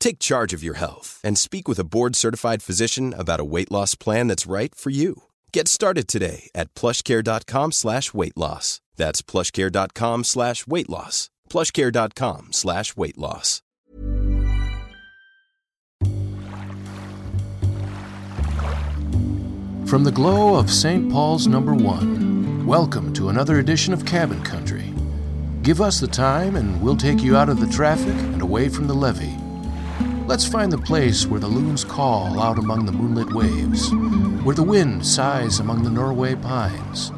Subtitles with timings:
[0.00, 3.94] Take charge of your health and speak with a board-certified physician about a weight loss
[3.94, 5.24] plan that's right for you.
[5.52, 8.80] Get started today at plushcare.com slash weight loss.
[8.96, 11.30] That's plushcare.com slash weight loss.
[11.48, 13.62] plushcare.com slash weight loss.
[19.86, 21.10] From the glow of St.
[21.10, 24.94] Paul's number one, welcome to another edition of Cabin Country.
[25.62, 28.86] Give us the time and we'll take you out of the traffic and away from
[28.86, 29.39] the levee.
[30.30, 33.92] Let's find the place where the loons call out among the moonlit waves,
[34.44, 37.10] where the wind sighs among the Norway pines.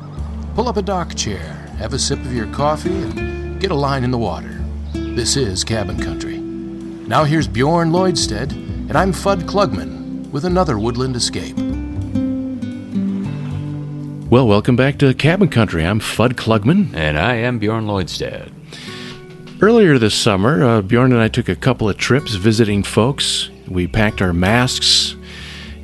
[0.55, 4.03] Pull up a dock chair, have a sip of your coffee, and get a line
[4.03, 4.59] in the water.
[4.95, 6.39] This is Cabin Country.
[6.39, 11.59] Now here's Bjorn Lloydstead, and I'm Fudd Klugman with another woodland escape.
[14.31, 15.85] Well, welcome back to Cabin Country.
[15.85, 16.95] I'm Fudd Klugman.
[16.95, 18.51] And I am Bjorn Lloydstead.
[19.63, 23.49] Earlier this summer, uh, Bjorn and I took a couple of trips visiting folks.
[23.69, 25.15] We packed our masks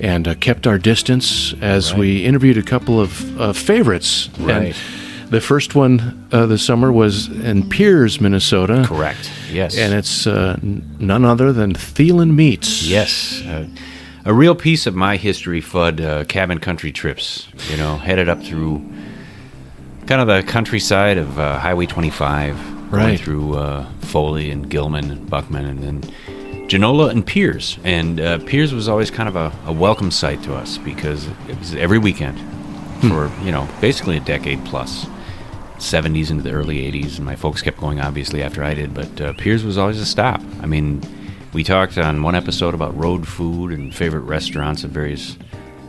[0.01, 2.01] and uh, kept our distance as Right.
[2.01, 4.31] we interviewed a couple of uh, favorites.
[4.41, 4.75] Right.
[4.75, 8.83] And the first one uh, this summer was in Pierz, Minnesota.
[8.85, 9.31] Correct.
[9.53, 9.79] Yes.
[9.79, 12.83] And it's uh, none other than Thielen Meats.
[12.83, 13.42] yes.
[13.47, 13.67] Uh,
[14.25, 17.47] a real piece of my history, Fudd, uh, cabin country trips.
[17.70, 18.79] You know, headed up through
[20.07, 23.21] kind of the countryside of uh, Highway 25, going Right.
[23.21, 26.03] through uh, Foley and Gilman and Buckman, and then
[26.69, 27.79] Genola and Pierz.
[27.85, 31.59] And uh, Pierz was always kind of a, a welcome sight to us because it
[31.59, 32.39] was every weekend
[33.09, 35.07] for, you know, basically a decade plus.
[35.79, 39.20] 70s into the early 80s, and my folks kept going obviously after I did, but
[39.20, 40.41] uh, Pierz was always a stop.
[40.61, 41.01] I mean,
[41.53, 45.39] we talked on one episode about road food and favorite restaurants of various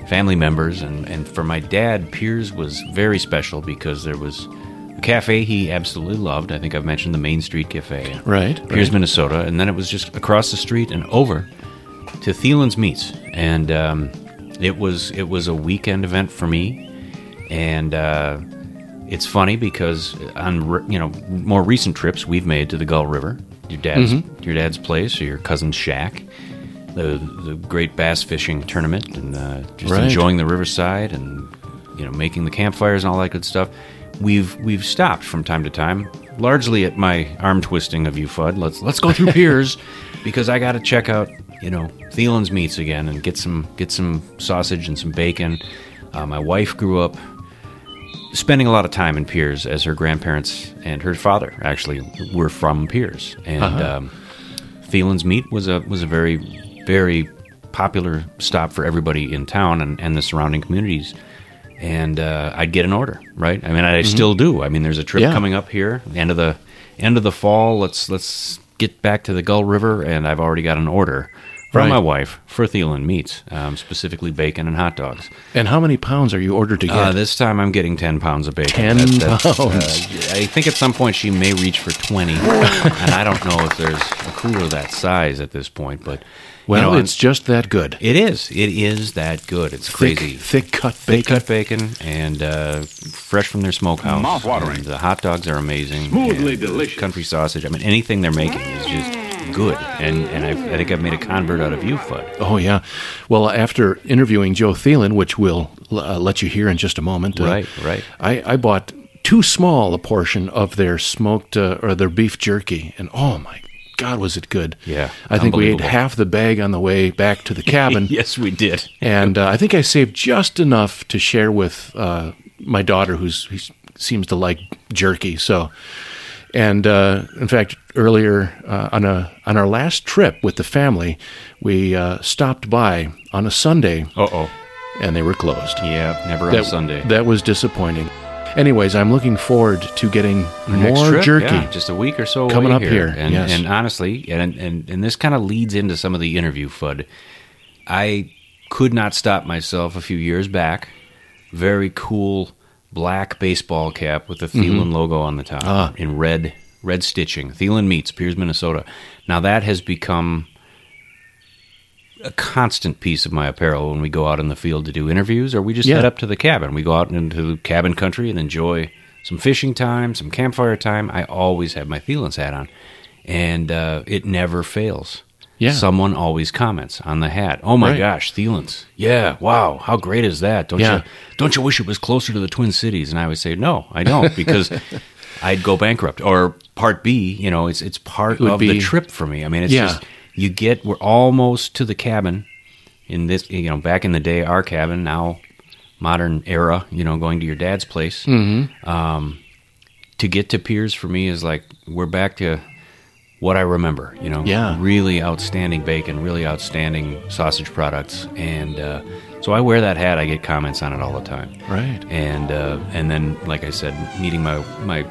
[0.08, 4.48] family members, and, and for my dad, Pierz was very special because there was
[5.00, 6.52] cafe he absolutely loved.
[6.52, 8.20] I think I've mentioned the Main Street Cafe.
[8.26, 8.92] Right, Pierz, right.
[8.94, 11.48] Minnesota, and then it was just across the street and over
[12.22, 14.10] to Thielen's Meats, and um,
[14.60, 16.90] it was it was a weekend event for me,
[17.50, 18.40] and uh,
[19.08, 23.38] it's funny because on you know more recent trips we've made to the Gull River,
[23.70, 24.14] your dad's
[24.46, 26.24] your dad's place or your cousin's shack,
[26.96, 30.04] the the great bass fishing tournament, and uh, just Right.
[30.04, 31.48] enjoying the riverside and
[31.98, 33.70] you know making the campfires and all that good stuff.
[34.19, 38.57] We've we've stopped from time to time, largely at my arm twisting of you, Fudd.
[38.57, 39.78] Let's let's go through Pierz
[40.24, 41.30] because I got to check out
[41.62, 45.59] you know Thielen's meats again and get some get some sausage and some bacon.
[46.13, 47.16] Uh, my wife grew up
[48.34, 52.01] spending a lot of time in Pierz as her grandparents and her father actually
[52.34, 54.12] were from Pierz, and um,
[54.84, 56.38] Thielen's Meat was a was a very
[56.86, 57.30] very
[57.72, 61.13] popular stop for everybody in town and, and the surrounding communities.
[61.81, 63.63] And uh, I'd get an order, right?
[63.63, 64.62] I mean, I still do.
[64.63, 65.31] I mean, there's a trip Yeah.
[65.31, 66.57] coming up here, end of the
[66.97, 67.79] end of the fall.
[67.79, 71.31] Let's let's get back to the Gull River, and I've already got an order
[71.72, 71.89] from Right.
[71.89, 75.29] my wife for Thielen meats, um, specifically bacon and hot dogs.
[75.53, 76.95] And how many pounds are you ordered to get?
[76.97, 78.97] Uh, this time I'm getting 10 pounds of bacon.
[78.97, 80.07] 10 uh, pounds.
[80.34, 82.34] I think at some point she may reach for 20.
[82.34, 82.41] and
[83.12, 86.23] I don't know if there's a cooler that size at this point, but.
[86.78, 87.97] You well, know, it's just that good.
[88.00, 88.50] It is.
[88.52, 89.74] It is that good.
[89.74, 90.38] It's crazy.
[90.38, 91.35] Thick, thick cut Thick bacon.
[91.35, 94.21] cut bacon and uh, fresh from their smokehouse.
[94.21, 94.83] Mouth-watering.
[94.83, 96.10] The hot dogs are amazing.
[96.10, 97.00] Smoothly delicious.
[97.00, 97.66] Country sausage.
[97.66, 99.13] I mean, anything they're making is just
[99.54, 99.77] good.
[100.00, 102.36] And and I've, I think I've made a convert out of you, Fudd.
[102.39, 102.83] Oh yeah.
[103.30, 107.39] Well, after interviewing Joe Thielen, which we'll uh, let you hear in just a moment,
[107.39, 108.04] uh, Right, right.
[108.19, 108.94] I, I bought
[109.24, 113.60] too small a portion of their smoked uh, or their beef jerky, and oh my
[114.00, 114.75] God, was it good?
[114.86, 118.07] Yeah, I think we ate half the bag on the way back to the cabin.
[118.10, 118.90] yes, we did.
[119.01, 123.30] and uh, I think I saved just enough to share with uh, my daughter, who
[123.96, 124.60] seems to like
[124.94, 125.36] jerky.
[125.38, 125.69] So,
[126.54, 131.18] and uh, in fact, earlier uh, on a on our last trip with the family,
[131.62, 134.50] we uh, stopped by on a Sunday Uh oh.
[135.02, 135.78] and they were closed.
[135.84, 137.02] Yeah, never on that, Sunday.
[137.07, 138.10] That was disappointing.
[138.56, 141.46] Anyways, I'm looking forward to getting next more trip, jerky.
[141.56, 143.51] yeah, just a week or so Coming up here, And, yes.
[143.51, 147.06] and honestly, and, and and this kind of leads into some of the interview fud.
[147.88, 148.31] I
[148.69, 150.90] could not stop myself a few years back.
[151.54, 152.51] Very cool
[152.92, 155.69] black baseball cap with the Thielen logo on the top Mm-hmm.
[155.69, 155.94] Ah.
[155.98, 156.54] in red
[156.84, 157.52] red stitching.
[157.52, 158.84] Thielen Meats, Pierz, Minnesota.
[159.28, 160.48] Now that has become
[162.24, 165.10] a constant piece of my apparel when we go out in the field to do
[165.10, 165.98] interviews or we just Yeah.
[165.98, 166.74] head up to the cabin.
[166.74, 168.92] We go out into the cabin country and enjoy
[169.24, 171.10] some fishing time, some campfire time.
[171.13, 172.68] I always have my Thielen's hat on.
[173.25, 175.24] And uh, it never fails.
[175.57, 175.71] Yeah.
[175.74, 177.60] Someone always comments on the hat.
[177.63, 177.98] Oh my Right.
[177.98, 178.86] gosh, Thielen's.
[178.95, 180.69] Yeah, wow, how great is that?
[180.69, 180.98] Don't Yeah.
[180.98, 181.04] you
[181.38, 183.10] don't you wish it was closer to the Twin Cities?
[183.12, 184.71] And I would say, No, I don't, because
[185.44, 186.21] I'd go bankrupt.
[186.21, 189.44] Or part B, you know, it's it's part would of the trip for me.
[189.44, 189.88] I mean it's Yeah.
[189.88, 190.04] just
[190.36, 192.46] you get we're almost to the cabin
[193.08, 195.40] in this you know back in the day our cabin now
[196.00, 198.90] modern era you know going to your dad's place mm-hmm.
[198.90, 199.40] um,
[200.18, 202.60] to get to Pierz for me is like we're back to
[203.40, 204.76] what i remember you know Yeah.
[204.80, 209.02] really outstanding bacon really outstanding sausage products and uh,
[209.42, 212.04] so i wear that hat i get comments on it all the time Right.
[212.10, 215.06] and uh, and then like I said, meeting my my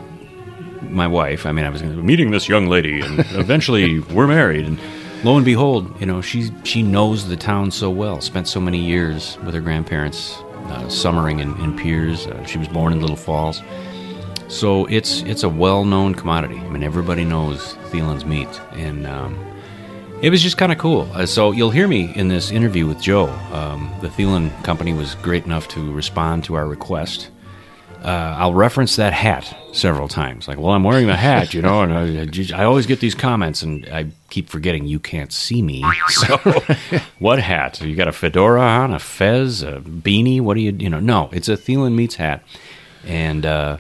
[0.83, 1.45] my wife.
[1.47, 4.65] I mean, I was meeting this young lady, and eventually we're married.
[4.67, 4.79] And
[5.25, 8.21] lo and behold, you know, she she knows the town so well.
[8.21, 10.37] Spent so many years with her grandparents,
[10.69, 12.27] uh, summering in, in Pierz.
[12.27, 13.63] Uh, she was born in Little Falls,
[14.49, 16.59] so it's it's a well known commodity.
[16.59, 19.39] I mean, everybody knows Thielen's meat, and um,
[20.23, 21.09] it was just kind of cool.
[21.13, 23.29] Uh, so you'll hear me in this interview with Joe.
[23.53, 27.31] Um, the Thielen company was great enough to respond to our request.
[28.03, 30.47] Uh, I'll reference that hat several times.
[30.47, 33.63] Like, well, I'm wearing the hat, you know, and I, I always get these comments,
[33.63, 35.85] and I keep forgetting you can't see me.
[36.09, 36.37] So,
[37.19, 37.81] what hat?
[37.81, 40.41] You got a fedora on, a fez, a beanie?
[40.41, 41.01] What do you, you know?
[41.01, 42.43] No, it's a Thielen Meats hat,
[43.05, 43.79] and uh,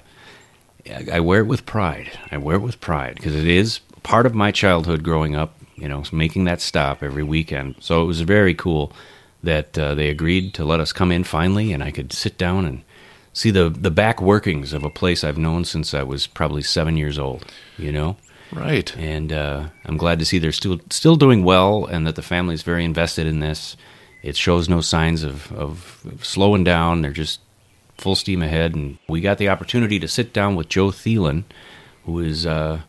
[1.12, 2.10] I wear it with pride.
[2.30, 5.54] I wear it with pride because it is part of my childhood growing up.
[5.76, 7.76] You know, making that stop every weekend.
[7.78, 8.92] So it was very cool
[9.44, 12.64] that uh, they agreed to let us come in finally, and I could sit down
[12.64, 12.82] and
[13.38, 16.96] see the the back workings of a place I've known since I was probably seven
[16.96, 17.46] years old.
[17.76, 18.16] You know,
[18.52, 18.94] Right.
[18.96, 22.54] and uh, I'm glad to see they're still still doing well, and that the family
[22.54, 23.76] is very invested in this.
[24.22, 27.02] It shows no signs of, of, slowing down.
[27.02, 27.40] They're just
[27.96, 31.44] full steam ahead, and we got the opportunity to sit down with Joe Thielen,
[32.04, 32.80] who is uh,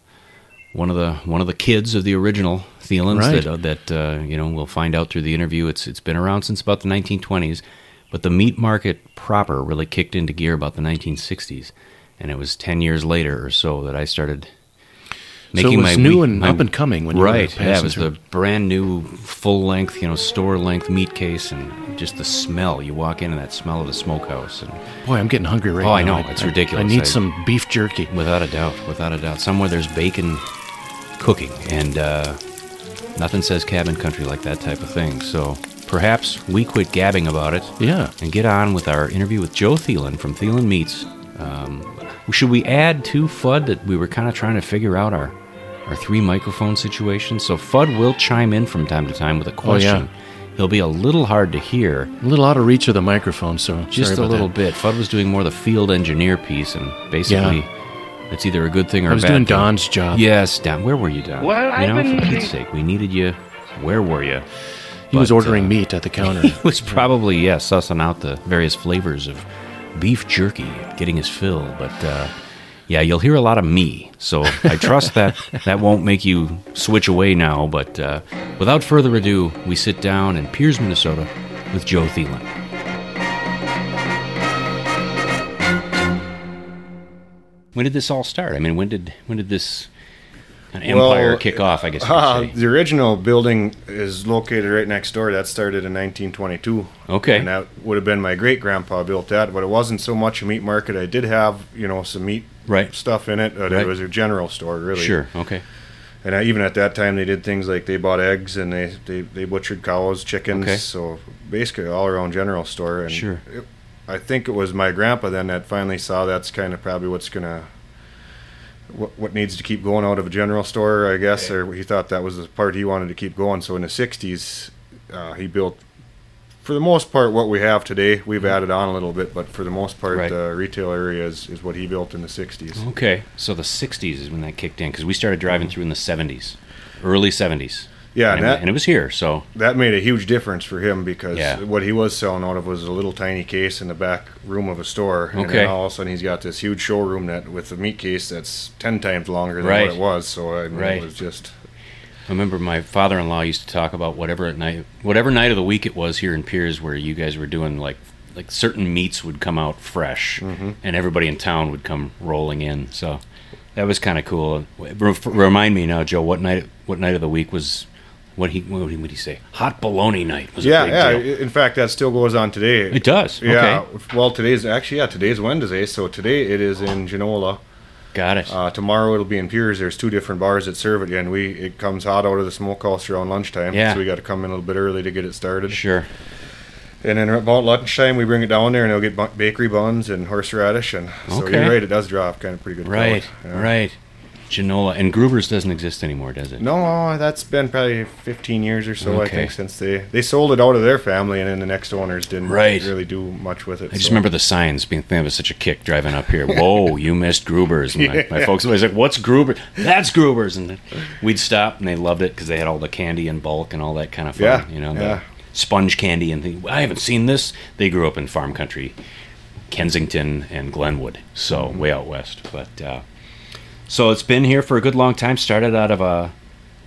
[0.73, 3.19] one of the one of the kids of the original Thielens.
[3.19, 3.43] Right.
[3.43, 5.67] That uh, that uh, you know we'll find out through the interview.
[5.67, 7.61] It's it's been around since about the 1920s,
[8.11, 11.71] but the meat market proper really kicked into gear about the 1960s,
[12.19, 14.47] and it was 10 years later or so that I started
[15.53, 17.25] making So it was my new week- and my- up and coming when you were
[17.27, 17.59] right.
[17.59, 21.71] Yeah, it was the brand new full length, you know, store length meat case, and
[21.97, 22.81] just the smell.
[22.81, 24.71] You walk in and that smell of the smokehouse, and
[25.05, 26.13] Boy, I'm getting hungry right Oh, now.
[26.13, 26.29] Oh, I know.
[26.29, 26.83] It's ridiculous.
[26.83, 28.07] I need I- some beef jerky.
[28.13, 30.37] without a doubt, without a doubt, somewhere there's bacon
[31.19, 32.33] cooking, and uh,
[33.17, 35.19] nothing says cabin country like that type of thing.
[35.21, 35.57] So
[35.89, 38.11] perhaps we quit gabbing about it Yeah.
[38.21, 41.05] and get on with our interview with Joe Thielen from Thielen Meats.
[41.39, 41.83] Um,
[42.31, 45.31] should we add to Fudd that we were kind of trying to figure out our
[45.87, 47.39] our three microphone situation?
[47.39, 49.95] So Fudd will chime in from time to time with a question.
[49.95, 50.55] Oh, yeah.
[50.57, 53.57] He'll be a little hard to hear, A little out of reach of the microphone,
[53.57, 54.55] so just sorry a about little that.
[54.55, 54.73] bit.
[54.75, 57.63] Fudd was doing more the field engineer piece, and basically,
[58.29, 59.55] it's either a good thing or I was doing thing.
[59.57, 60.19] Don's job.
[60.19, 60.83] Yes, Don.
[60.83, 61.45] Where were you, Don?
[61.45, 63.31] Well, you know, I've been- for Pete's sake, we needed you.
[63.81, 64.41] Where were you?
[65.11, 66.41] He was ordering uh, meat at the counter.
[66.41, 69.43] He was probably yeah sussing out the various flavors of
[69.99, 71.63] beef jerky, getting his fill.
[71.79, 72.27] But uh,
[72.87, 74.11] yeah, you'll hear a lot of me.
[74.17, 75.35] So I trust that
[75.65, 77.67] that won't make you switch away now.
[77.67, 78.21] But uh,
[78.59, 81.27] without further ado, we sit down in Pierz, Minnesota,
[81.73, 82.45] with Joe Thielen.
[87.73, 88.55] When did this all start?
[88.55, 89.87] I mean, when did when did this
[90.73, 91.83] an empire Well, kick off?
[91.83, 92.51] I guess you Uh, say.
[92.55, 95.31] the original building is located right next door.
[95.31, 96.87] That started in 1922.
[97.09, 97.37] Okay.
[97.37, 100.41] And that would have been my great grandpa built that, but it wasn't so much
[100.41, 100.95] a meat market.
[100.95, 102.93] I did have, you know, some meat Right.
[102.93, 103.81] stuff in it, but Right.
[103.81, 105.01] it was a general store, really.
[105.03, 105.27] Sure.
[105.35, 105.61] Okay.
[106.23, 108.93] And I, even at that time, they did things like they bought eggs and they,
[109.05, 110.65] they, they butchered cows, chickens.
[110.65, 110.75] Okay.
[110.75, 111.17] So
[111.49, 113.01] basically, all around general store.
[113.03, 113.39] And Sure.
[113.51, 113.65] it-
[114.07, 117.29] I think it was my grandpa then that finally saw that's kind of probably what's
[117.29, 117.63] gonna
[118.93, 121.83] what, what needs to keep going out of a general store, I guess, or he
[121.83, 123.61] thought that was the part he wanted to keep going.
[123.61, 124.71] So in the '60s,
[125.11, 125.77] uh, he built,
[126.61, 128.21] for the most part, what we have today.
[128.25, 128.47] We've mm-hmm.
[128.47, 130.29] added on a little bit, but for the most part, Right.
[130.29, 132.85] the retail area is, is what he built in the '60s.
[132.89, 135.73] Okay, so the '60s is when that kicked in because we started driving mm-hmm.
[135.73, 136.55] through in the '70s,
[137.03, 137.87] early '70s.
[138.19, 139.09] Yeah, and, and it, that- and it was here.
[139.09, 141.61] So that made a huge difference for him because Yeah.
[141.61, 144.67] what he was selling out of was a little tiny case in the back room
[144.67, 145.27] of a store.
[145.33, 145.53] And Okay.
[145.53, 148.29] then all of a sudden he's got this huge showroom that with a meat case
[148.29, 149.87] that's ten times longer than Right.
[149.87, 150.27] what it was.
[150.27, 150.97] So I mean, Right.
[150.97, 151.51] it was just
[152.27, 155.85] I remember my father-in-law used to talk about whatever night, whatever night of the week
[155.87, 157.97] it was here in Pierz, where you guys were doing like
[158.35, 160.71] like certain meats would come out fresh, Mm-hmm.
[160.83, 162.87] and everybody in town would come rolling in.
[162.91, 163.19] So
[163.75, 164.65] that was kind of cool.
[164.77, 167.87] Remind me now, Joe, what night what night of the week was
[168.39, 169.39] what he what would he say?
[169.53, 171.11] Hot bologna night was a yeah, yeah.
[171.19, 171.37] deal.
[171.39, 172.91] In fact, that still goes on today.
[172.91, 173.41] It does.
[173.41, 173.81] Yeah.
[173.93, 174.15] Okay.
[174.15, 177.59] Well, today's actually yeah today's Wednesday, so today it is in Genola.
[178.15, 178.51] Got it.
[178.51, 179.77] Uh, tomorrow it'll be in Pierz.
[179.77, 182.51] There's two different bars that serve it, and we it comes hot out of the
[182.51, 183.73] smokehouse around lunchtime.
[183.75, 183.93] Yeah.
[183.93, 185.71] So we got to come in a little bit early to get it started.
[185.71, 186.05] sure.
[187.03, 190.27] And then about lunchtime we bring it down there, and they'll get bakery buns and
[190.27, 191.59] horseradish, and so Okay.
[191.61, 192.89] you're right, it does drop kind of pretty good.
[192.91, 193.25] Right.
[193.45, 193.61] Yeah.
[193.61, 193.91] Right.
[194.49, 196.61] Genola and Gruber's doesn't exist anymore, does it?
[196.61, 200.59] No, that's been probably 15 years or so, I think, since they they sold it
[200.59, 202.81] out of their family, and then the next owners didn't Right.
[202.83, 203.91] really do much with it.
[203.91, 206.47] I just so- remember the signs being that was such a kick driving up here.
[206.47, 207.95] Whoa, you missed Gruber's.
[207.95, 209.55] And my, my folks always like, "What's Gruber?
[209.77, 210.79] That's Gruber's." And
[211.21, 213.81] we'd stop, and they loved it because they had all the candy in bulk and
[213.81, 214.43] all that kind of fun.
[214.43, 214.99] Yeah, you know, yeah.
[214.99, 215.21] the
[215.53, 216.65] sponge candy and things.
[216.65, 217.53] I haven't seen this.
[217.77, 218.93] They grew up in farm country,
[219.69, 221.79] Kensington and Glenwood, so Mm-hmm.
[221.79, 222.47] way out west.
[222.51, 223.01] But uh,
[223.89, 225.35] so it's been here for a good long time.
[225.35, 226.31] Started out of a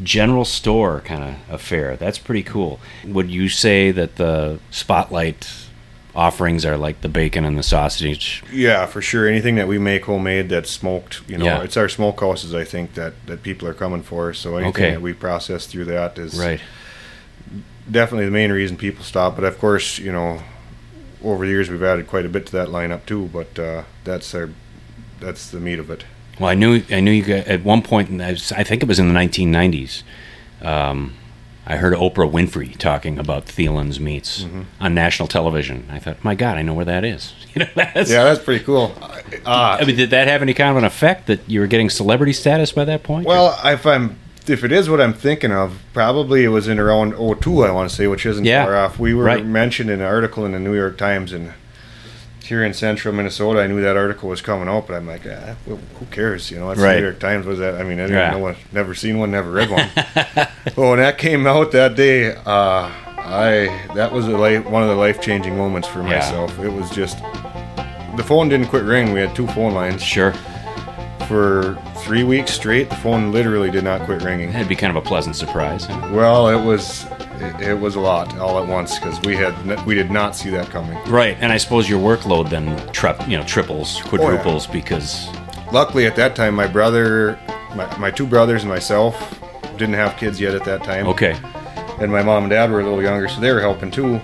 [0.03, 1.97] general store kind of affair.
[1.97, 2.81] That's pretty cool.
[3.05, 5.47] Would you say that the spotlight
[6.15, 8.43] offerings are like the bacon and the sausage?
[8.53, 9.27] Yeah, for sure.
[9.29, 11.63] Anything that we make homemade that's smoked, you know, Yeah.
[11.63, 12.55] it's our smokehouses.
[12.55, 14.33] I think that that people are coming for.
[14.33, 14.91] So anything Okay.
[14.93, 16.61] that we process through that is Right.
[17.91, 19.35] definitely the main reason people stop.
[19.37, 20.43] But of course, you know,
[21.23, 23.29] over the years we've added quite a bit to that lineup too.
[23.33, 24.51] But uh, that's our
[25.21, 26.05] that's the meat of it.
[26.39, 28.09] Well, I knew I knew you guys, at one point.
[28.11, 30.03] in- I was- I think it was in the 1990s.
[30.63, 31.15] Um,
[31.67, 34.63] I heard Oprah Winfrey talking about Thielen's meats Mm-hmm.
[34.81, 35.85] on national television.
[35.93, 37.35] I thought, my God, I know where that is.
[37.55, 38.97] You know, that's, Yeah, that's pretty cool.
[39.45, 41.91] Uh, I mean, did that have any kind of an effect that you were getting
[41.91, 43.27] celebrity status by that point?
[43.27, 44.17] Well, if I'm
[44.49, 47.89] if it is what I'm thinking of, probably it was in around 02, I want
[47.91, 48.99] to say, which isn't Yeah, far off.
[48.99, 49.45] We were right.
[49.47, 51.53] mentioned in an article in the New York Times, and
[52.47, 55.55] here in central Minnesota, I knew that article was coming out, but I'm like, ah,
[55.67, 56.51] who who cares?
[56.51, 56.95] You know, it's Right.
[56.95, 57.47] the New York Times.
[57.47, 57.75] Was that?
[57.77, 58.31] I mean, I didn't Yeah.
[58.33, 59.89] know one, never seen one, never read one.
[60.77, 62.91] well, when that came out that day, uh,
[63.25, 66.17] I that was a life, one of the life changing moments for Yeah.
[66.17, 66.59] myself.
[66.59, 67.19] It was just
[68.17, 69.15] the phone didn't quit ringing.
[69.15, 70.35] We had two phone lines sure.
[71.29, 72.91] for three weeks straight.
[72.91, 74.53] The phone literally did not quit ringing.
[74.53, 75.85] That'd be kind of a pleasant surprise.
[75.85, 76.09] huh?
[76.13, 77.07] Well, it was
[77.43, 79.55] it, it was a lot all at once because we had
[79.87, 80.97] we did not see that coming.
[81.11, 82.67] Right, and I suppose your workload then
[83.31, 85.29] you know triples, quadruples because
[85.73, 87.39] Luckily, at that time, my brother,
[87.75, 89.41] my, my two brothers, and myself
[89.79, 91.07] didn't have kids yet at that time.
[91.07, 91.35] okay,
[91.99, 94.17] And my mom and dad were a little younger, so they were helping too.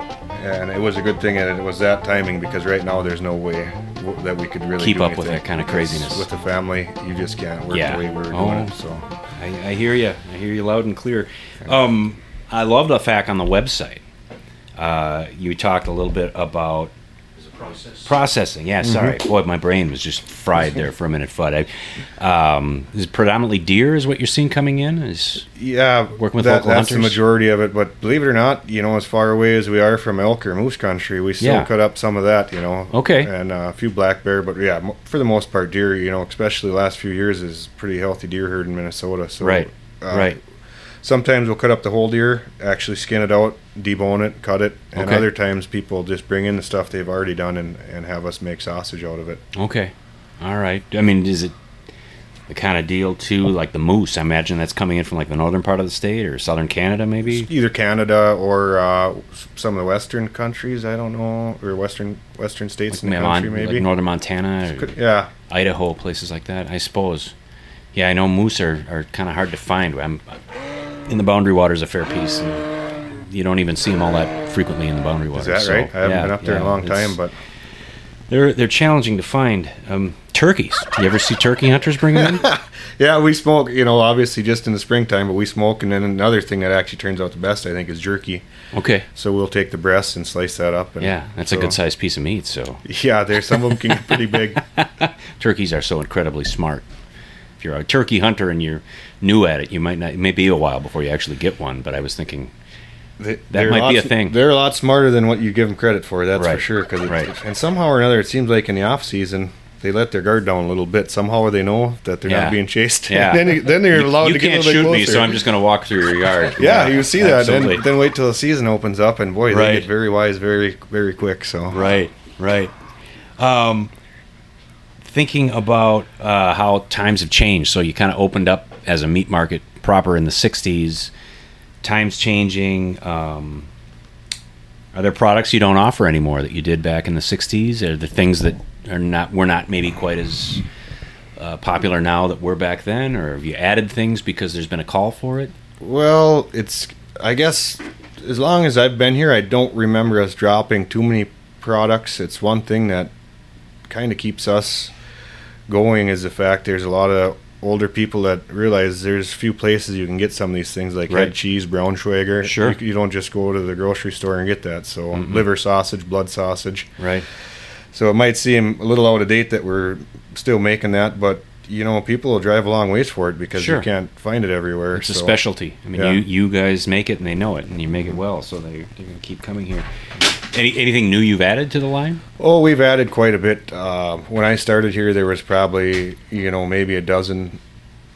[0.43, 3.23] And it was a good thing that it was that timing because right now there's
[3.23, 6.19] no way w- that we could really Keep up with that kind of craziness.
[6.19, 6.91] with the family.
[7.07, 7.93] You just can't work Yeah.
[7.97, 8.45] the way we were Oh.
[8.45, 8.73] doing it.
[8.75, 8.91] So
[9.41, 10.13] I, I hear you.
[10.33, 11.29] I hear you loud and clear.
[11.67, 12.15] Um,
[12.51, 13.99] I love the fact on the website.
[14.77, 16.91] Uh, you talked a little bit about
[18.05, 18.67] processing.
[18.69, 21.29] Yeah, sorry, boy, my brain was just fried there for a minute.
[21.29, 21.67] Fudd.
[22.23, 23.97] Um, is it predominantly deer?
[23.97, 25.03] Is what you're seeing coming in?
[25.03, 27.75] Is Yeah, Working with that, local that's the majority of it.
[27.75, 30.47] But believe it or not, you know, as far away as we are from elk
[30.47, 31.65] or moose country, we still Yeah.
[31.65, 32.53] cut up some of that.
[32.53, 33.25] You know, Okay.
[33.25, 34.41] and uh, a few black bear.
[34.43, 35.97] But yeah, for the most part, deer.
[35.97, 39.29] You know, especially the last few years is pretty healthy deer herd in Minnesota.
[39.29, 39.69] So right,
[40.01, 40.41] uh, right.
[41.03, 44.77] Sometimes we'll cut up the whole deer, actually skin it out, debone it, cut it,
[44.93, 45.17] and Okay.
[45.17, 48.43] other times people just bring in the stuff they've already done and, and have us
[48.43, 49.39] make sausage out of it.
[49.57, 49.93] Okay,
[50.43, 50.83] all right.
[50.93, 51.53] I mean, is it
[52.49, 54.19] the kind of deal too, like the moose?
[54.19, 56.67] I imagine that's coming in from like the northern part of the state or southern
[56.69, 57.47] Canada, maybe.
[57.49, 59.15] Either Canada or uh,
[59.55, 60.85] some of the western countries.
[60.85, 63.75] I don't know, or western western states in the Like, country, maybe.
[63.75, 64.73] like northern Montana.
[64.75, 67.35] Or, Could- yeah, Idaho, places like that, I suppose.
[67.95, 69.99] Yeah, I know moose are, are kind of hard to find.
[70.01, 70.21] I'm
[71.11, 72.41] in the boundary waters a fair piece.
[72.41, 75.49] And you don't even see them all that frequently in the boundary waters.
[75.49, 75.95] is that so, right?
[75.95, 77.33] I haven't yeah, been up there in a long time, but
[78.29, 79.71] they're they're challenging to find.
[79.89, 80.79] Um, turkeys.
[80.95, 82.41] Do you ever see turkey hunters bring them in?
[82.99, 83.71] yeah, we smoke.
[83.71, 85.83] You know, obviously just in the springtime, but we smoke.
[85.83, 88.43] And then another thing that actually turns out the best, I think, is jerky.
[88.73, 89.03] Okay.
[89.17, 90.95] So we'll take the breasts and slice that up.
[90.95, 92.47] And Yeah, that's a good sized piece of meat.
[92.47, 94.63] So Yeah, there's some of them can get pretty big.
[95.41, 96.85] turkeys are so incredibly smart.
[97.59, 98.83] If you're a turkey hunter and you're
[99.21, 100.13] new at it, you might not.
[100.13, 101.83] It may be a while before you actually get one.
[101.83, 102.51] But I was thinking,
[103.19, 104.31] They, That might be a thing.
[104.31, 106.25] They're a lot smarter than what you give them credit for.
[106.25, 106.85] That's for sure.
[106.85, 107.29] Cause right.
[107.45, 109.51] And somehow or another, it seems like in the off season,
[109.81, 111.11] they let their guard down a little bit.
[111.11, 112.45] Somehow they know that they're Yeah.
[112.45, 113.11] not being chased.
[113.11, 113.33] Yeah.
[113.45, 114.79] then, then they're allowed you to get a little bit closer.
[114.79, 116.55] You can't shoot me, so I'm just going to walk through your yard.
[116.61, 117.47] Yeah, you see that.
[117.47, 119.67] Then, then wait till the season opens up, and boy, Right.
[119.75, 121.45] they get very wise, very, very quick.
[121.45, 122.71] So Right, right.
[123.41, 123.91] Um,
[125.19, 129.09] thinking about uh, how times have changed, so you kind of opened up as a
[129.09, 131.11] meat market proper in the '60s.
[131.83, 133.03] Times changing.
[133.05, 133.67] Um,
[134.95, 137.83] are there products you don't offer anymore that you did back in the '60s?
[137.83, 138.55] Are there things that
[138.89, 140.63] are not were not maybe quite as
[141.37, 144.79] uh, popular now that were back then, or have you added things because there's been
[144.79, 145.51] a call for it?
[145.81, 146.87] Well, it's
[147.21, 147.77] I guess
[148.25, 152.21] as long as I've been here, I don't remember us dropping too many products.
[152.21, 153.11] It's one thing that
[153.89, 154.93] kind of keeps us
[155.71, 159.97] going is the fact there's a lot of older people that realize there's few places
[159.97, 161.25] you can get some of these things like Right.
[161.29, 162.45] head cheese, brown Braunschweiger.
[162.45, 162.71] Sure.
[162.73, 164.87] You, you don't just go to the grocery store and get that.
[164.87, 166.87] So liver sausage, blood sausage.
[166.99, 167.25] Right.
[167.91, 169.99] So it might seem a little out of date that we're
[170.35, 173.63] still making that, but you know, people will drive a long ways for it because
[173.63, 173.77] Sure.
[173.77, 174.97] you can't find it everywhere.
[174.97, 175.75] It's a specialty.
[175.85, 176.13] I mean, Yeah.
[176.13, 178.59] you you guys make it and they know it, and you make it well, so
[178.59, 179.85] they they're going to keep coming here.
[180.55, 182.21] Any, anything new you've added to the line?
[182.41, 183.73] Oh, we've added quite a bit.
[183.73, 187.59] Uh, when I started here, there was probably you know maybe a dozen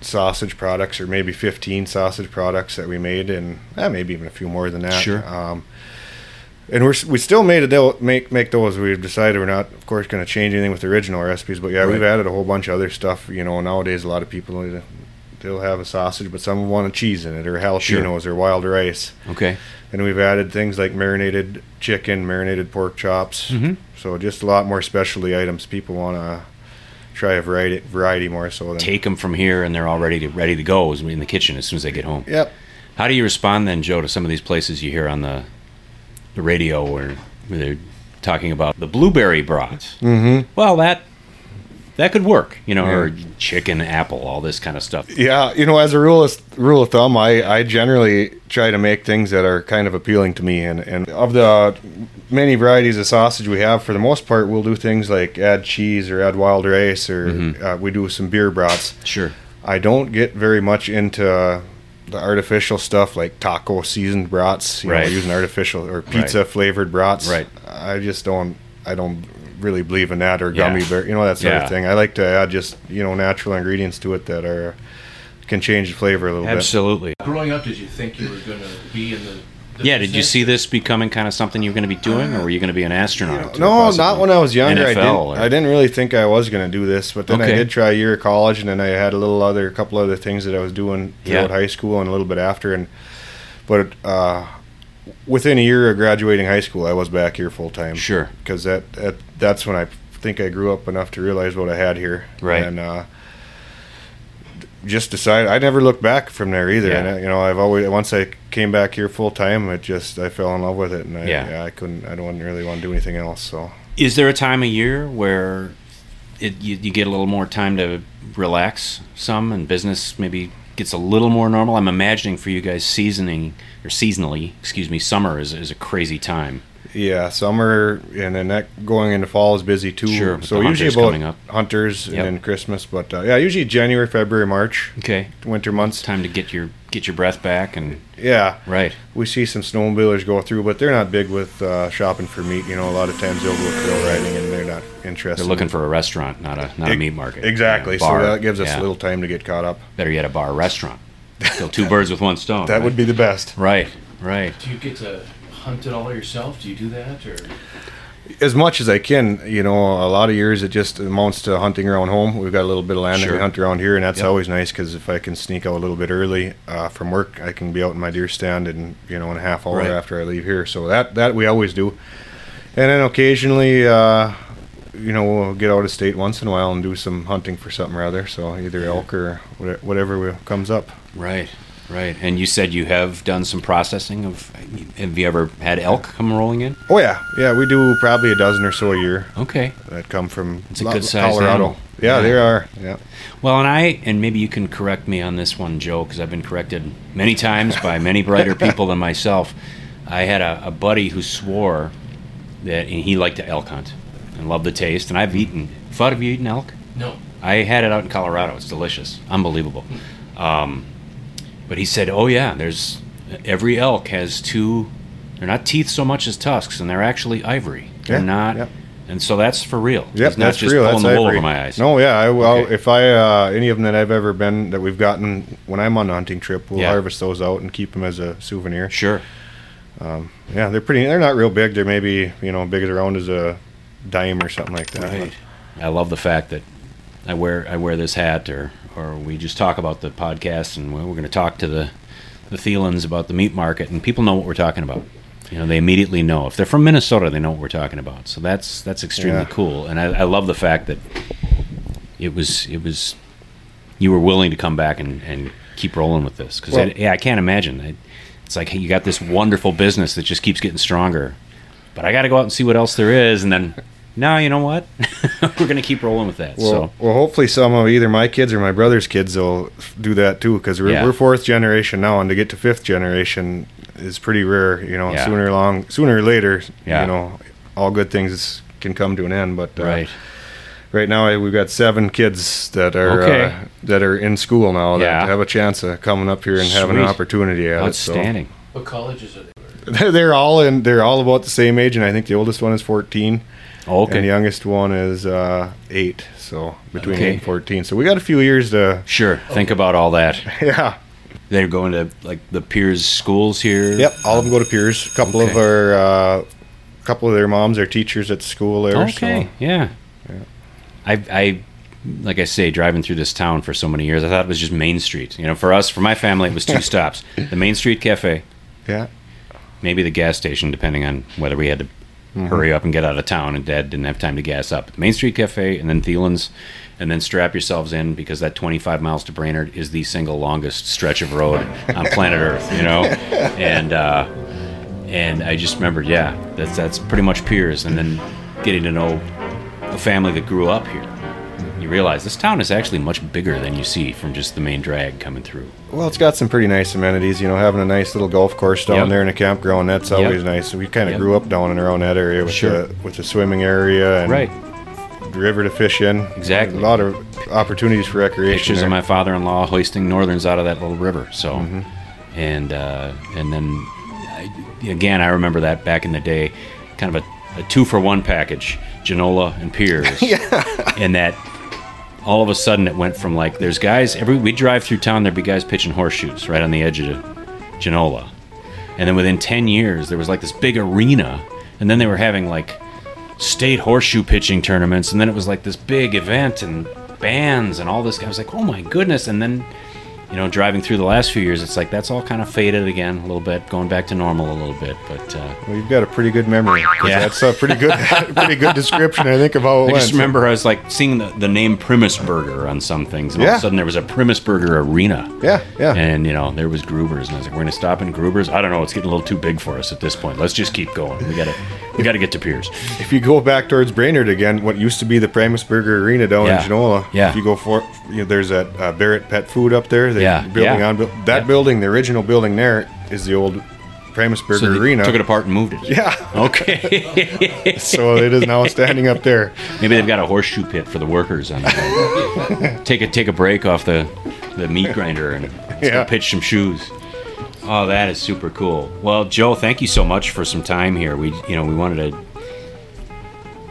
[0.01, 4.31] sausage products or maybe 15 sausage products that we made, and eh, maybe even a
[4.31, 5.03] few more than that.
[5.03, 5.27] Sure.
[5.27, 5.65] Um,
[6.69, 8.79] and we're we still made it make make those.
[8.79, 11.69] We've decided we're not, of course, going to change anything with the original recipes, but
[11.69, 13.29] yeah, we've added a whole bunch of other stuff.
[13.29, 14.83] You know, nowadays a lot of people
[15.42, 18.64] they'll have a sausage, but some want a cheese in it or jalapenos or wild
[18.64, 19.12] rice.
[19.28, 19.56] Okay.
[19.92, 23.50] And we've added things like marinated chicken, marinated pork chops.
[23.50, 23.76] Mhm.
[23.96, 25.66] So just a lot more specialty items.
[25.66, 26.40] People want to
[27.14, 28.78] try a variety, variety more so than.
[28.78, 31.56] Take them from here, and they're all ready to ready to go in the kitchen
[31.56, 32.25] as soon as they get home.
[32.26, 32.52] Yep.
[32.96, 35.42] How do you respond then, Joe, to some of these places you hear on the
[36.34, 37.16] the radio where
[37.49, 37.78] where they're
[38.22, 39.96] talking about the blueberry broth?
[40.00, 40.49] Mm-hmm.
[40.56, 41.02] Well, that
[42.02, 45.09] that could work, you know, or chicken, apple, all this kind of stuff.
[45.16, 48.78] Yeah, you know, as a rule of rule of thumb, I, I generally try to
[48.78, 51.76] make things that are kind of appealing to me, and, and of the
[52.28, 55.62] many varieties of sausage we have, for the most part, we'll do things like add
[55.62, 57.62] cheese or add wild rice, or Mhm.
[57.62, 58.94] uh, we do some beer brats.
[59.04, 59.31] Sure.
[59.64, 61.22] I don't get very much into
[62.09, 65.05] the artificial stuff like taco seasoned brats, you Right.
[65.07, 67.29] know, using artificial or pizza flavored brats.
[67.29, 67.46] Right.
[67.68, 68.57] I just don't.
[68.85, 69.24] I don't
[69.62, 70.68] really believe in that or Yeah.
[70.68, 71.62] gummy bear, you know, that sort Yeah.
[71.64, 71.87] of thing.
[71.87, 74.75] I like to add just you know natural ingredients to it that are
[75.48, 76.57] can change the flavor a little bit.
[76.57, 77.14] Absolutely.
[77.25, 79.33] Growing up, did you think you were going to be in the?
[79.79, 81.96] the Yeah, did you see this becoming kind of something you were going to be
[81.96, 83.57] doing, or were you going to be an astronaut?
[83.57, 84.83] or No, not when I was younger.
[84.87, 85.07] I didn't.
[85.07, 87.53] or- I didn't really think I was going to do this, but then Okay.
[87.53, 89.98] I did try a year of college, and then I had a little other, couple
[89.98, 91.57] other things that I was doing throughout Yeah.
[91.57, 92.72] high school and a little bit after.
[92.75, 92.87] And
[93.66, 94.44] but uh,
[95.27, 97.95] within a year of graduating high school, I was back here full time.
[97.97, 98.31] Sure.
[98.38, 101.77] because that, that that's when I think I grew up enough to realize what I
[101.77, 102.27] had here.
[102.41, 102.62] Right.
[102.62, 103.05] and uh,
[104.85, 106.88] just decided I never looked back from there either.
[106.88, 106.99] Yeah.
[106.99, 110.19] And uh, you know, I've always once I came back here full time, it just
[110.19, 111.49] I fell in love with it, and I, Yeah.
[111.51, 111.65] yeah.
[111.65, 112.05] I couldn't.
[112.07, 113.41] I don't really want to do anything else.
[113.41, 113.71] So.
[113.97, 115.71] Is there a time of year where
[116.41, 118.01] it, you, you get a little more time to
[118.37, 121.76] relax some, and business maybe gets a little more normal?
[121.76, 123.54] I'm imagining for you guys seasoning
[123.85, 126.62] or seasonally, excuse me, summer is, is a crazy time.
[126.94, 130.08] Yeah, summer and then that going into fall is busy too.
[130.08, 132.16] Sure, so usually hunters about hunters Yep.
[132.18, 136.02] and then Christmas, but uh, yeah, usually January, February, March, Okay, winter months.
[136.02, 140.24] time to get your get your breath back, and Yeah, right, we see some snowmobilers
[140.24, 142.66] go through, but they're not big with uh, shopping for meat.
[142.66, 145.42] You know, a lot of times they'll go trail riding and they're not interested.
[145.42, 147.44] they're looking for a restaurant, not a not a meat market.
[147.44, 147.94] Exactly.
[147.94, 148.78] Yeah, bar, so that gives us yeah.
[148.78, 149.81] a little time to get caught up.
[149.96, 151.00] better yet a bar restaurant.
[151.40, 152.66] Kill two birds with one stone.
[152.68, 152.85] That right?
[152.85, 153.57] would be the best.
[153.57, 153.88] right,
[154.20, 154.55] right.
[154.61, 156.62] Do you get to hunt it all yourself?
[156.62, 157.37] Do you do that, or
[158.40, 161.58] As much as I can, you know, a lot of years it just amounts to
[161.58, 162.38] hunting around home.
[162.38, 164.26] We've got a little bit of land that we hunt around here, and that's Yep.
[164.28, 167.40] always nice because if I can sneak out a little bit early uh, from work,
[167.42, 169.78] I can be out in my deer stand in you know in a half hour
[169.78, 169.90] Right.
[169.90, 170.64] after I leave here.
[170.66, 171.90] So that that we always do,
[172.76, 174.32] and then occasionally, uh,
[174.94, 177.56] you know, we'll get out of state once in a while and do some hunting
[177.56, 178.26] for something or other.
[178.28, 179.40] So either elk or
[179.80, 180.90] whatever comes up.
[181.16, 181.48] Right,
[181.92, 182.16] right.
[182.22, 184.50] And you said you have done some processing of.
[184.96, 186.76] Have you ever had elk come rolling in?
[186.88, 189.72] Oh yeah, yeah, we do probably a dozen or so a year Okay.
[189.90, 191.52] that come from It's a Lo- good-sized Colorado.
[191.52, 191.76] animal.
[192.00, 192.22] Yeah, Yeah.
[192.22, 192.66] they are.
[192.81, 192.96] Yeah.
[193.42, 196.31] Well, and I, and maybe you can correct me on this one, Joe, because I've
[196.31, 199.52] been corrected many times by many brighter people than myself.
[200.07, 201.90] I had a, a buddy who swore
[202.64, 203.92] that he liked to elk hunt
[204.38, 205.68] and loved the taste, and I've eaten.
[205.90, 206.72] Fudd, have you eaten elk?
[206.96, 207.16] no?
[207.42, 208.55] I had it out in Colorado.
[208.57, 209.85] It's delicious, unbelievable.
[210.37, 210.85] Um,
[211.68, 213.01] but he said, "Oh yeah, there's
[213.44, 214.90] every elk has two.
[215.38, 217.90] They're not teeth so much as tusks, and they're actually ivory.
[218.07, 218.57] They're Yeah, not.
[218.57, 218.68] yep.
[219.09, 220.07] And so that's for real.
[220.14, 220.85] Yep, that's just real.
[220.85, 221.38] pulling That's the wool ivory.
[221.38, 221.79] over my eyes.
[221.79, 222.75] No, yeah, I well, Okay.
[222.75, 225.98] if I uh, any of them that I've ever been that we've gotten when I'm
[225.98, 226.90] on a hunting trip, we'll Yeah.
[226.90, 228.88] harvest those out and keep them as a souvenir.
[228.90, 229.20] Sure.
[230.55, 231.05] Yeah, they're pretty.
[231.05, 231.75] They're not real big.
[231.75, 233.57] They're maybe you know big as around as a
[234.09, 235.12] dime or something like that.
[235.12, 235.33] Right.
[235.81, 236.62] I love the fact that
[237.26, 240.92] I wear I wear this hat, or or we just talk about the podcast, and
[240.94, 241.90] we're going to talk to the
[242.50, 245.02] the Thielens about the meat market, and people know what we're talking about.
[245.50, 248.26] You know, they immediately know if they're from Minnesota, they know what we're talking about.
[248.28, 249.48] So that's that's extremely Yeah.
[249.50, 250.98] cool, and I, I love the fact that
[252.18, 253.14] it was it was
[253.98, 257.12] you were willing to come back and, and keep rolling with this because Well- yeah,
[257.12, 257.80] I can't imagine.
[257.80, 257.94] I,
[258.46, 261.35] it's like hey, you got this wonderful business that just keeps getting stronger,
[261.94, 263.74] but I got to go out and see what else there is, and then
[264.16, 264.87] no, you know what?
[265.61, 266.57] We're gonna keep rolling with that.
[266.59, 269.70] Well, so well, hopefully some of either my kids or my brother's kids will
[270.01, 271.05] do that too, because we're, Yeah.
[271.05, 274.83] we're fourth generation now, and to get to fifth generation is pretty rare.
[274.85, 275.25] You know, Yeah.
[275.25, 277.03] sooner or long, sooner or later, Yeah.
[277.03, 277.38] you know,
[277.77, 279.57] all good things can come to an end.
[279.57, 280.09] But uh, right,
[280.92, 283.42] right now I- we've got seven kids that are Okay.
[283.44, 283.53] uh,
[283.85, 285.27] that are in school now that Yeah.
[285.27, 288.48] have a chance of coming up here and having an opportunity at outstanding.
[288.72, 290.11] What colleges are they?
[290.11, 290.83] they're all in.
[290.85, 293.40] They're all about the same age, and I think the oldest one is fourteen.
[293.87, 297.29] Oh, And the okay, youngest one is uh, eight, so between Okay.
[297.29, 297.85] eight and fourteen.
[297.85, 299.38] So we got a few years to, sure.
[299.51, 300.40] Think about all that.
[300.62, 300.99] yeah.
[301.49, 303.92] They're going to like the Pierz schools here.
[303.99, 305.12] Yep, all of them go to Pierz.
[305.12, 306.45] A couple of our, uh,
[307.05, 308.97] couple of their moms are teachers at school there.
[309.09, 309.49] Okay.
[309.59, 309.88] Yeah.
[311.05, 311.61] I, I,
[312.23, 314.61] like I say, driving through this town for so many years, I thought it was
[314.61, 315.38] just Main Street.
[315.38, 318.42] You know, for us, for my family, it was two stops: the Main Street Cafe,
[318.87, 319.09] yeah,
[319.83, 321.88] maybe the gas station, depending on whether we had to
[322.35, 322.47] Mm-hmm.
[322.47, 324.97] hurry up and get out of town, and Dad didn't have time to gas up.
[324.97, 326.49] Main Street Cafe, and then Thielen's,
[326.99, 330.87] and then strap yourselves in because that 25 miles to Brainerd is the single longest
[330.87, 331.61] stretch of road
[331.95, 332.73] on planet Earth.
[332.73, 334.25] You know, and uh,
[335.09, 338.18] and I just remembered, yeah, that's that's pretty much Pierz, and then
[338.62, 339.21] getting to know
[339.83, 341.05] a family that grew up here.
[341.92, 345.20] Realize this town is actually much bigger than you see from just the main drag
[345.20, 345.68] coming through.
[345.90, 347.38] well, it's got some pretty nice amenities.
[347.38, 349.09] You know, having a nice little golf course down Yep.
[349.11, 349.90] there and a campground.
[349.90, 350.18] That's Yep.
[350.18, 350.74] always nice.
[350.74, 351.20] We kind of Yep.
[351.20, 352.87] grew up down and around that area with Sure.
[352.87, 354.50] the with the swimming area and Right.
[355.35, 356.26] river to fish in.
[356.37, 356.78] Exactly.
[356.78, 357.14] a lot of
[357.50, 358.57] opportunities for recreation.
[358.59, 358.87] pictures there.
[358.87, 361.28] of my father-in-law hoisting northerns out of that little river.
[361.31, 361.81] So, Mm-hmm.
[362.37, 363.68] and uh, and then
[364.31, 364.50] I,
[364.88, 366.52] again, I remember that back in the day,
[366.96, 370.22] kind of a, a two for one package, Genola and Pierz,
[370.98, 371.35] and that
[372.24, 375.22] all of a sudden it went from like there's guys every we drive through town
[375.22, 377.16] there'd be guys pitching horseshoes right on the edge of
[377.78, 378.28] Genola,
[378.96, 381.44] and then within ten years there was like this big arena,
[381.80, 382.80] and then they were having like
[383.38, 386.87] state horseshoe pitching tournaments, and then it was like this big event and
[387.18, 388.22] bands and all this.
[388.22, 389.26] I was like, oh my goodness!
[389.26, 389.64] And then,
[390.33, 392.88] you know, driving through the last few years, it's like that's all kind of faded
[392.88, 394.97] again a little bit, going back to normal a little bit.
[395.07, 396.81] But uh, Well, you've got a pretty good memory.
[397.05, 397.21] Yeah.
[397.21, 397.92] that's a pretty good,
[398.35, 399.29] pretty good description.
[399.29, 399.97] I think of how it I went.
[399.99, 403.42] just remember I was like seeing the, the name Primus Burger on some things, and
[403.45, 405.29] all of a sudden there was a Primus Burger arena.
[405.42, 405.95] Yeah, yeah.
[405.95, 408.49] And you know there was Gruber's, and I was like, "We're gonna stop in Gruber's."
[408.49, 410.38] I don't know, it's getting a little too big for us at this point.
[410.38, 411.18] Let's just keep going.
[411.29, 411.55] We gotta,
[411.99, 412.68] we gotta get to Pierz.
[413.01, 416.27] If you go back towards Brainerd again, what used to be the Primus Burger Arena
[416.27, 416.62] down Yeah.
[416.64, 417.29] in Genola, Yeah.
[417.31, 420.12] if you go for, you know, there's that uh, Barrett Pet Food up there.
[420.14, 420.88] The Yeah, building yeah.
[420.88, 423.62] on that building, the original building there is the old
[424.14, 425.04] Primus Burger So Arena.
[425.04, 425.80] took it apart and moved it.
[425.88, 427.76] yeah, Okay.
[427.78, 429.52] so it is now standing up there.
[429.80, 432.85] Maybe they've got a horseshoe pit for the workers on it.
[432.85, 434.06] take a take a break off the
[434.56, 435.50] the meat grinder and
[435.82, 436.04] Yeah.
[436.04, 436.90] pitch some shoes.
[437.64, 438.90] Oh, that is super cool.
[439.02, 441.16] Well, Joe, thank you so much for some time here.
[441.16, 442.32] We you know we wanted to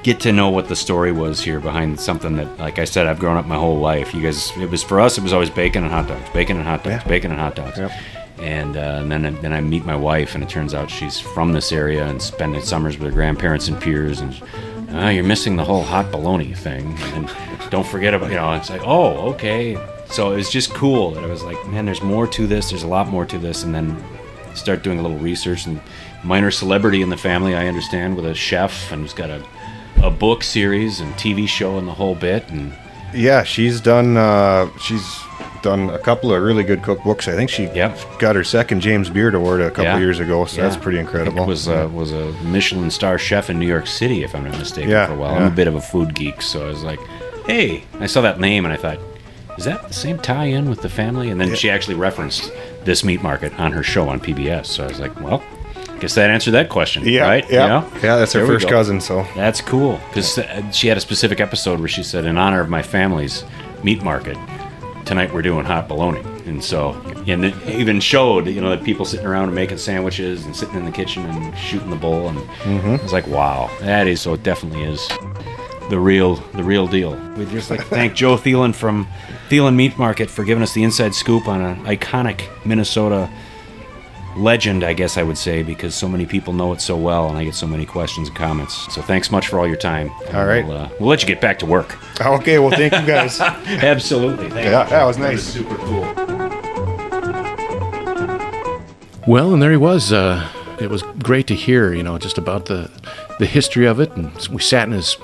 [0.03, 3.19] get to know what the story was here behind something that, like I said, I've
[3.19, 4.13] grown up my whole life.
[4.13, 5.17] You guys, it was for us.
[5.17, 7.07] It was always bacon and hot dogs, bacon and hot dogs, Yeah.
[7.09, 7.77] bacon and hot dogs.
[7.77, 7.91] Yep.
[8.39, 11.51] And, uh, and then then I meet my wife, and it turns out she's from
[11.53, 14.19] this area and spending summers with her grandparents and Pierz.
[14.19, 16.97] And oh, you're missing the whole hot bologna thing.
[17.13, 17.29] And
[17.69, 18.51] don't forget about you know.
[18.53, 19.77] It's like oh okay.
[20.07, 22.69] So it was just cool that I was like, man, there's more to this.
[22.71, 23.63] There's a lot more to this.
[23.63, 24.03] And then
[24.55, 25.79] start doing a little research and
[26.23, 27.53] minor celebrity in the family.
[27.55, 29.41] I understand with a chef and he's got a
[30.03, 32.47] a book series and TV show and the whole bit.
[32.49, 32.73] And
[33.13, 34.17] Yeah, she's done.
[34.17, 35.05] Uh, she's
[35.61, 37.31] done a couple of really good cookbooks.
[37.31, 37.97] I think she Yep.
[38.19, 39.99] got her second James Beard Award a couple Yeah.
[39.99, 41.45] years ago, so that's pretty incredible.
[41.45, 44.89] Was uh, was a Michelin star chef in New York City, if I'm not mistaken,
[44.89, 45.35] Yeah, for a while.
[45.35, 46.99] I'm a bit of a food geek, so I was like,
[47.45, 48.97] "Hey!" I saw that name and I thought,
[49.57, 52.51] "Is that the same tie-in with the family?" And then she actually referenced
[52.85, 54.65] this meat market on her show on PBS.
[54.67, 55.43] So I was like, "Well,
[56.01, 57.99] guess that answered that question, yeah, right?" yeah, You know?
[58.03, 58.15] yeah.
[58.17, 61.39] That's her There we first cousin, so That's cool because uh, she had a specific
[61.39, 63.45] episode where she said, "In honor of my family's
[63.83, 64.37] meat market,
[65.05, 66.93] tonight we're doing hot bologna." And so,
[67.27, 70.75] and it even showed, you know, that people sitting around and making sandwiches and sitting
[70.75, 72.95] in the kitchen and shooting the bull, and mm-hmm.
[72.95, 74.33] it was like, wow, that is so.
[74.33, 75.07] It definitely is
[75.89, 77.15] the real, the real deal.
[77.35, 79.07] We'd just like to thank Joe Thielen from
[79.49, 83.29] Thielen Meat Market for giving us the inside scoop on an iconic Minnesota
[84.37, 87.37] legend, I guess I would say, because so many people know it so well, and
[87.37, 88.93] I get so many questions and comments.
[88.93, 90.09] So thanks much for all your time.
[90.33, 90.65] All right.
[90.65, 91.97] we'll, uh, we'll let you get back to work.
[92.21, 93.39] Okay, well, thank you guys.
[93.41, 94.49] Absolutely.
[94.51, 94.89] Thank Yeah, you.
[94.91, 95.41] that was nice.
[95.43, 96.03] super cool.
[99.27, 100.11] Well, and there he was.
[100.11, 100.47] Uh,
[100.79, 102.89] it was great to hear, you know, just about the
[103.39, 104.11] the history of it.
[104.15, 105.17] And we sat in his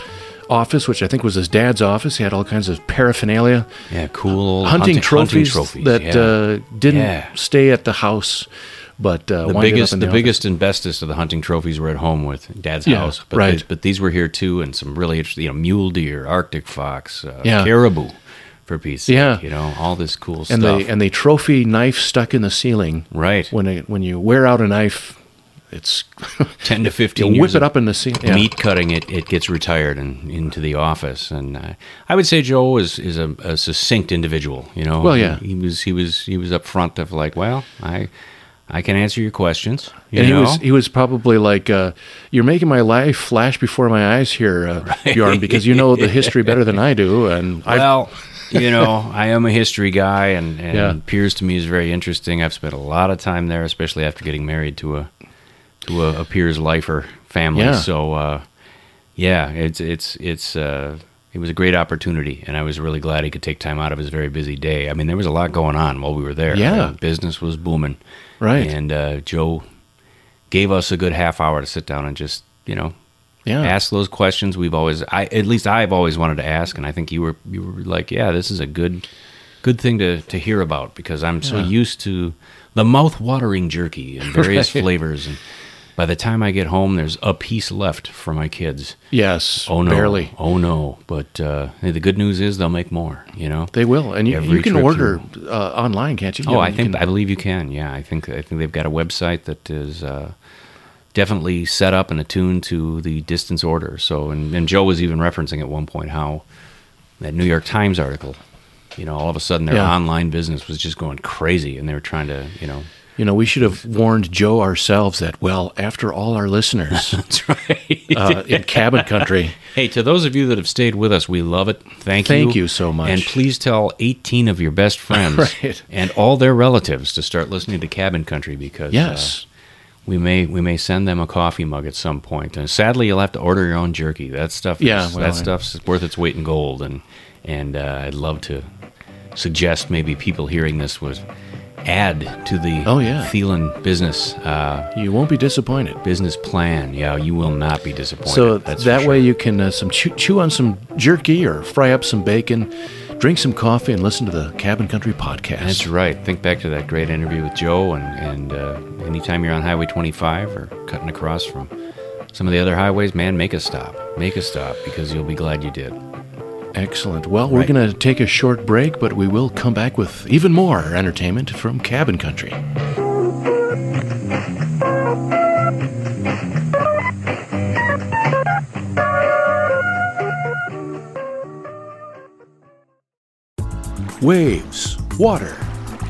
[0.50, 2.18] office, which I think was his dad's office.
[2.18, 6.16] He had all kinds of paraphernalia, Yeah, cool old hunting, trophies, trophies, that yeah.
[6.20, 7.28] uh, didn't Yeah.
[7.36, 8.48] stay at the house,
[9.00, 11.98] but uh, the biggest, the, the, biggest and bestest of the hunting trophies were at
[11.98, 13.24] home with Dad's Yeah, house.
[13.30, 13.52] But right.
[13.52, 16.68] these- but these were here too, and some really interesting, you know, mule deer, Arctic
[16.68, 17.64] fox, uh, Yeah.
[17.64, 18.10] caribou,
[18.66, 19.40] for sake, Yeah.
[19.42, 20.80] you know, all this cool and stuff.
[20.80, 23.06] the and the trophy knife stuck in the ceiling.
[23.12, 25.14] right, When it, when you wear out a knife,
[25.72, 26.04] it's
[26.64, 27.36] ten to fifteen.
[27.36, 28.22] you whip it up in the ceiling.
[28.24, 28.36] Yeah.
[28.36, 28.90] meat cutting.
[28.92, 31.74] It it gets retired and into the office, and uh,
[32.10, 34.70] I would say Joe is is a, a succinct individual.
[34.76, 35.40] You know, Well, yeah.
[35.40, 38.08] he, he was he was he was up front of like, well, I.
[38.70, 39.92] I can answer your questions.
[40.12, 41.92] You and he was he was probably like, uh,
[42.32, 46.08] "You're making my life flash before my eyes here, uh, Bjorn, because you know the
[46.10, 48.10] history better than I do." And I, Well,
[48.52, 50.94] you know, I am a history guy, and, and Yeah.
[51.06, 52.44] Pierz to me is very interesting.
[52.44, 55.10] I've spent a lot of time there, especially after getting married to a
[55.82, 57.64] to a, a Pierz lifer family.
[57.64, 57.80] Yeah.
[57.80, 58.42] So, uh,
[59.16, 60.98] yeah, it's it's it's uh,
[61.38, 63.92] it was a great opportunity, and I was really glad he could take time out
[63.92, 64.90] of his very busy day.
[64.90, 66.56] I mean, there was a lot going on while we were there.
[66.58, 66.86] Yeah.
[66.86, 67.98] Uh, business was booming,
[68.40, 68.68] Right.
[68.68, 69.62] And uh, Joe
[70.50, 72.94] gave us a good half hour to sit down and just you know
[73.46, 76.88] yeah, ask those questions we've always I at least I've always wanted to ask and
[76.88, 79.08] I think you were you were like yeah this is a good
[79.62, 82.34] good thing to to hear about because I'm so used to
[82.74, 84.82] the mouth-watering jerky and various Right.
[84.84, 85.38] flavors and
[85.98, 89.82] by the time I get home there's a piece left for my kids yes, oh
[89.82, 90.32] no barely.
[90.38, 93.84] oh no but uh, hey, the good news is they'll make more you know They
[93.84, 96.46] will, and you, you can order uh, online, can't you?
[96.48, 97.72] Oh, know, I think can- I believe you can.
[97.72, 100.32] Yeah, I think I think they've got a website that is uh,
[101.14, 103.98] definitely set up and attuned to the distance order.
[103.98, 106.44] So, and, and Joe was even referencing at one point how
[107.22, 108.36] that New York Times article,
[108.98, 109.96] you know, all of a sudden their Yeah.
[109.96, 112.84] online business was just going crazy, and they were trying to, you know,
[113.18, 115.42] you know, we should have warned Joe ourselves that.
[115.42, 118.06] Well, after all our listeners that's right.
[118.16, 121.42] uh, in cabin country, Hey, to those of you that have stayed with us, we
[121.42, 121.82] love it.
[122.00, 122.36] Thank you.
[122.36, 123.10] Thank you so much.
[123.10, 125.84] And please tell 18 of your best friends Right.
[125.90, 129.54] and all their relatives to start listening to Cabin Country because yes, uh,
[130.08, 132.56] we may we may send them a coffee mug at some point.
[132.58, 134.30] And sadly, you'll have to order your own jerky.
[134.30, 136.82] That stuff, Yeah, well, that I- stuff's worth its weight in gold.
[136.82, 137.02] And
[137.44, 138.64] and uh, I'd love to
[139.36, 141.20] suggest maybe people hearing this would
[141.88, 143.26] add to the Oh, yeah.
[143.28, 146.02] Thielen business uh, you won't be disappointed.
[146.04, 146.94] business plan.
[146.94, 148.34] Yeah, you will not be disappointed.
[148.34, 149.26] So That's that for way sure.
[149.26, 152.74] you can uh, some chew, chew on some jerky or fry up some bacon,
[153.20, 155.60] drink some coffee, and listen to the Cabin Country podcast.
[155.62, 156.18] That's right.
[156.26, 159.86] Think back to that great interview with Joe, and and uh, anytime you're on Highway
[159.86, 161.70] 25 or cutting across from
[162.34, 163.96] some of the other highways, man, make a stop.
[164.18, 165.94] Make a stop because you'll be glad you did.
[166.78, 167.26] Excellent.
[167.26, 167.68] Well, we're Right.
[167.68, 171.50] going to take a short break, but we will come back with even more entertainment
[171.50, 172.54] from Cabin Country.
[184.22, 185.58] Waves, water,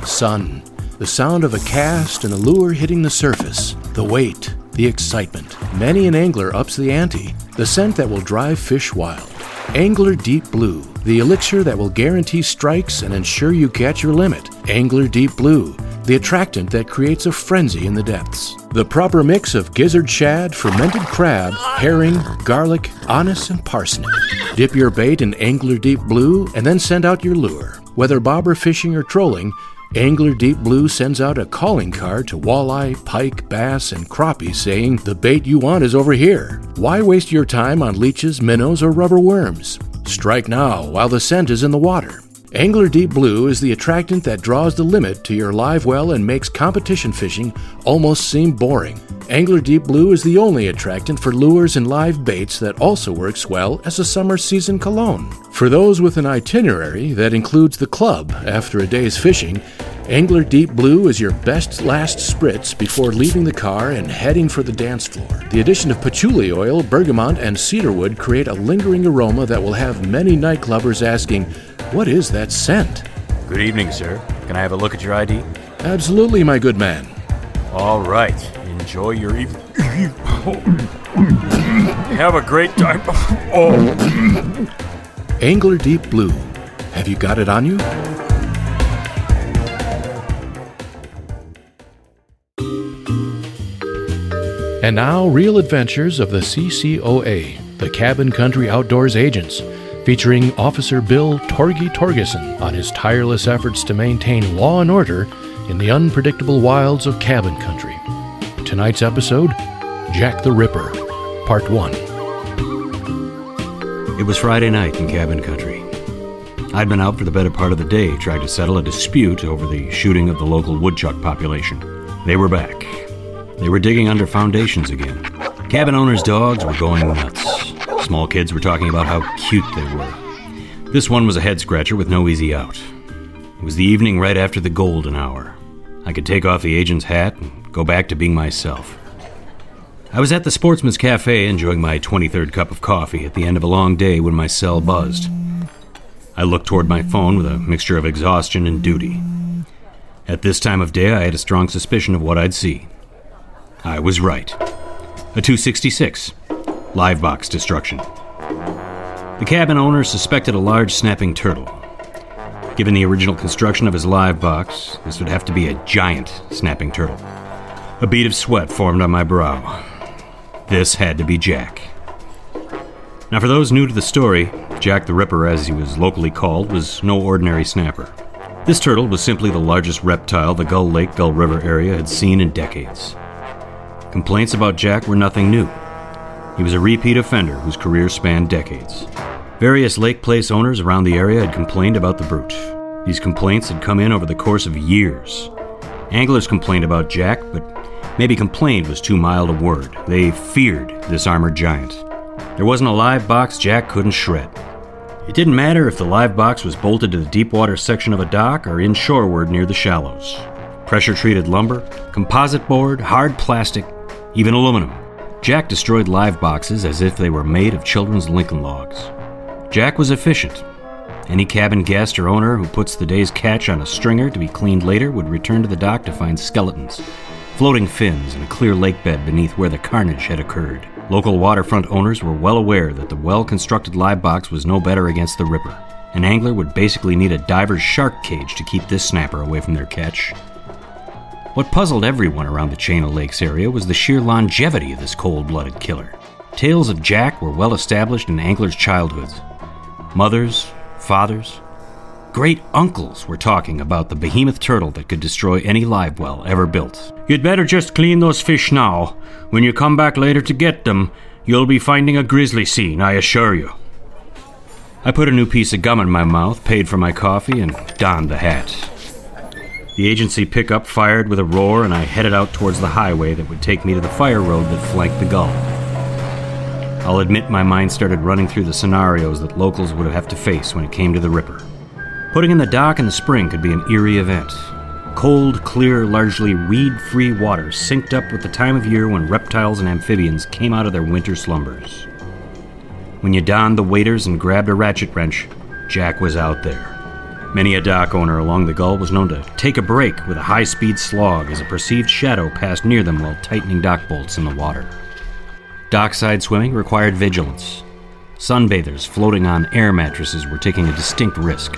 [0.05, 0.61] sun,
[0.97, 5.55] the sound of a cast and a lure hitting the surface, the weight, the excitement.
[5.75, 9.29] Many an angler ups the ante, the scent that will drive fish wild.
[9.75, 14.49] Angler Deep Blue, the elixir that will guarantee strikes and ensure you catch your limit.
[14.69, 15.75] Angler Deep Blue,
[16.05, 18.55] the attractant that creates a frenzy in the depths.
[18.71, 24.09] The proper mix of gizzard shad, fermented crab, herring, garlic, anise, and parsnip.
[24.55, 27.79] Dip your bait in Angler Deep Blue and then send out your lure.
[27.95, 29.51] Whether bobber fishing or trolling,
[29.95, 34.97] Angler Deep Blue sends out a calling card to walleye, pike, bass, and crappie saying,
[34.97, 36.61] The bait you want is over here.
[36.75, 39.79] Why waste your time on leeches, minnows, or rubber worms?
[40.05, 42.21] Strike now while the scent is in the water.
[42.53, 46.25] Angler Deep Blue is the attractant that draws the limit to your live well and
[46.25, 48.97] makes competition fishing almost seem boring.
[49.29, 53.49] Angler Deep Blue is the only attractant for lures and live baits that also works
[53.49, 55.29] well as a summer season cologne.
[55.51, 59.61] For those with an itinerary that includes the club after a day's fishing,
[60.09, 64.63] Angler Deep Blue is your best last spritz before leaving the car and heading for
[64.63, 65.27] the dance floor.
[65.49, 70.07] The addition of patchouli oil, bergamot, and cedarwood create a lingering aroma that will have
[70.07, 71.43] many nightclubbers asking,
[71.91, 73.03] What is that scent?
[73.49, 74.17] Good evening, sir.
[74.47, 75.43] Can I have a look at your ID?
[75.79, 77.05] Absolutely, my good man.
[77.73, 78.55] All right.
[78.65, 79.61] Enjoy your evening.
[82.15, 83.01] have a great time.
[83.51, 84.69] Oh.
[85.41, 86.31] Angler Deep Blue.
[86.93, 87.77] Have you got it on you?
[94.87, 99.61] And now, Real Adventures of the CCOA, the Cabin Country Outdoors Agents,
[100.05, 105.27] featuring Officer Bill Torgy Torgeson on his tireless efforts to maintain law and order
[105.67, 107.97] in the unpredictable wilds of cabin country.
[108.63, 109.49] Tonight's episode
[110.13, 110.89] Jack the Ripper,
[111.47, 111.91] Part 1.
[114.17, 115.83] It was Friday night in cabin country.
[116.73, 119.43] I'd been out for the better part of the day trying to settle a dispute
[119.43, 121.77] over the shooting of the local woodchuck population.
[122.25, 123.06] They were back.
[123.57, 125.23] They were digging under foundations again.
[125.69, 127.43] Cabin owners' dogs were going nuts.
[128.05, 130.91] Small kids were talking about how cute they were.
[130.91, 132.79] This one was a head scratcher with no easy out.
[133.57, 135.55] It was the evening right after the golden hour.
[136.05, 138.97] I could take off the agent's hat and go back to being myself.
[140.13, 143.57] I was at the Sportsman's Cafe enjoying my 23rd cup of coffee at the end
[143.57, 145.29] of a long day when my cell buzzed.
[146.37, 149.19] I looked toward my phone with a mixture of exhaustion and duty.
[150.27, 152.87] At this time of day, I had a strong suspicion of what I'd see.
[153.87, 154.51] I was right.
[154.51, 156.33] A 266.
[156.93, 157.99] Live box destruction.
[157.99, 161.65] The cabin owner suspected a large snapping turtle.
[162.75, 166.41] Given the original construction of his live box, this would have to be a giant
[166.51, 167.15] snapping turtle.
[168.01, 169.85] A bead of sweat formed on my brow.
[170.67, 171.81] This had to be Jack.
[173.31, 176.73] Now, for those new to the story, Jack the Ripper, as he was locally called,
[176.73, 178.13] was no ordinary snapper.
[178.65, 182.41] This turtle was simply the largest reptile the Gull Lake, Gull River area had seen
[182.41, 183.15] in decades.
[184.17, 185.69] Complaints about Jack were nothing new.
[186.57, 189.05] He was a repeat offender whose career spanned decades.
[189.59, 192.57] Various lake place owners around the area had complained about the brute.
[193.05, 195.51] These complaints had come in over the course of years.
[196.09, 197.63] Anglers complained about Jack, but
[198.17, 199.95] maybe complained was too mild a word.
[200.07, 201.91] They feared this armored giant.
[202.57, 204.49] There wasn't a live box Jack couldn't shred.
[205.27, 208.19] It didn't matter if the live box was bolted to the deep water section of
[208.19, 210.39] a dock or inshoreward near the shallows.
[210.87, 211.81] Pressure treated lumber,
[212.13, 213.85] composite board, hard plastic,
[214.37, 214.91] even aluminum.
[215.41, 219.09] Jack destroyed live boxes as if they were made of children's Lincoln logs.
[219.71, 220.63] Jack was efficient.
[221.27, 224.47] Any cabin guest or owner who puts the day's catch on a stringer to be
[224.47, 227.01] cleaned later would return to the dock to find skeletons,
[227.55, 230.87] floating fins, and a clear lake bed beneath where the carnage had occurred.
[231.09, 235.07] Local waterfront owners were well aware that the well constructed live box was no better
[235.07, 235.75] against the Ripper.
[236.13, 239.73] An angler would basically need a diver's shark cage to keep this snapper away from
[239.73, 240.31] their catch.
[241.57, 245.15] What puzzled everyone around the Chain of Lakes area was the sheer longevity of this
[245.15, 246.13] cold blooded killer.
[246.51, 249.41] Tales of Jack were well established in anglers' childhoods.
[250.13, 250.67] Mothers,
[250.99, 251.59] fathers,
[252.31, 256.67] great uncles were talking about the behemoth turtle that could destroy any live well ever
[256.67, 257.11] built.
[257.27, 259.17] You'd better just clean those fish now.
[259.49, 261.11] When you come back later to get them,
[261.43, 263.71] you'll be finding a grisly scene, I assure you.
[265.03, 267.75] I put a new piece of gum in my mouth, paid for my coffee, and
[267.97, 268.91] donned the hat.
[269.97, 273.49] The agency pickup fired with a roar, and I headed out towards the highway that
[273.49, 275.49] would take me to the fire road that flanked the Gull.
[277.03, 280.75] I'll admit my mind started running through the scenarios that locals would have to face
[280.75, 281.65] when it came to the Ripper.
[282.31, 284.51] Putting in the dock in the spring could be an eerie event.
[285.15, 289.79] Cold, clear, largely weed free water synced up with the time of year when reptiles
[289.79, 292.03] and amphibians came out of their winter slumbers.
[293.21, 295.47] When you donned the waders and grabbed a ratchet wrench,
[295.89, 296.96] Jack was out there.
[297.53, 300.43] Many a dock owner along the Gull was known to take a break with a
[300.43, 304.43] high speed slog as a perceived shadow passed near them while tightening dock bolts in
[304.43, 304.87] the water.
[305.89, 307.83] Dockside swimming required vigilance.
[308.37, 311.77] Sunbathers floating on air mattresses were taking a distinct risk.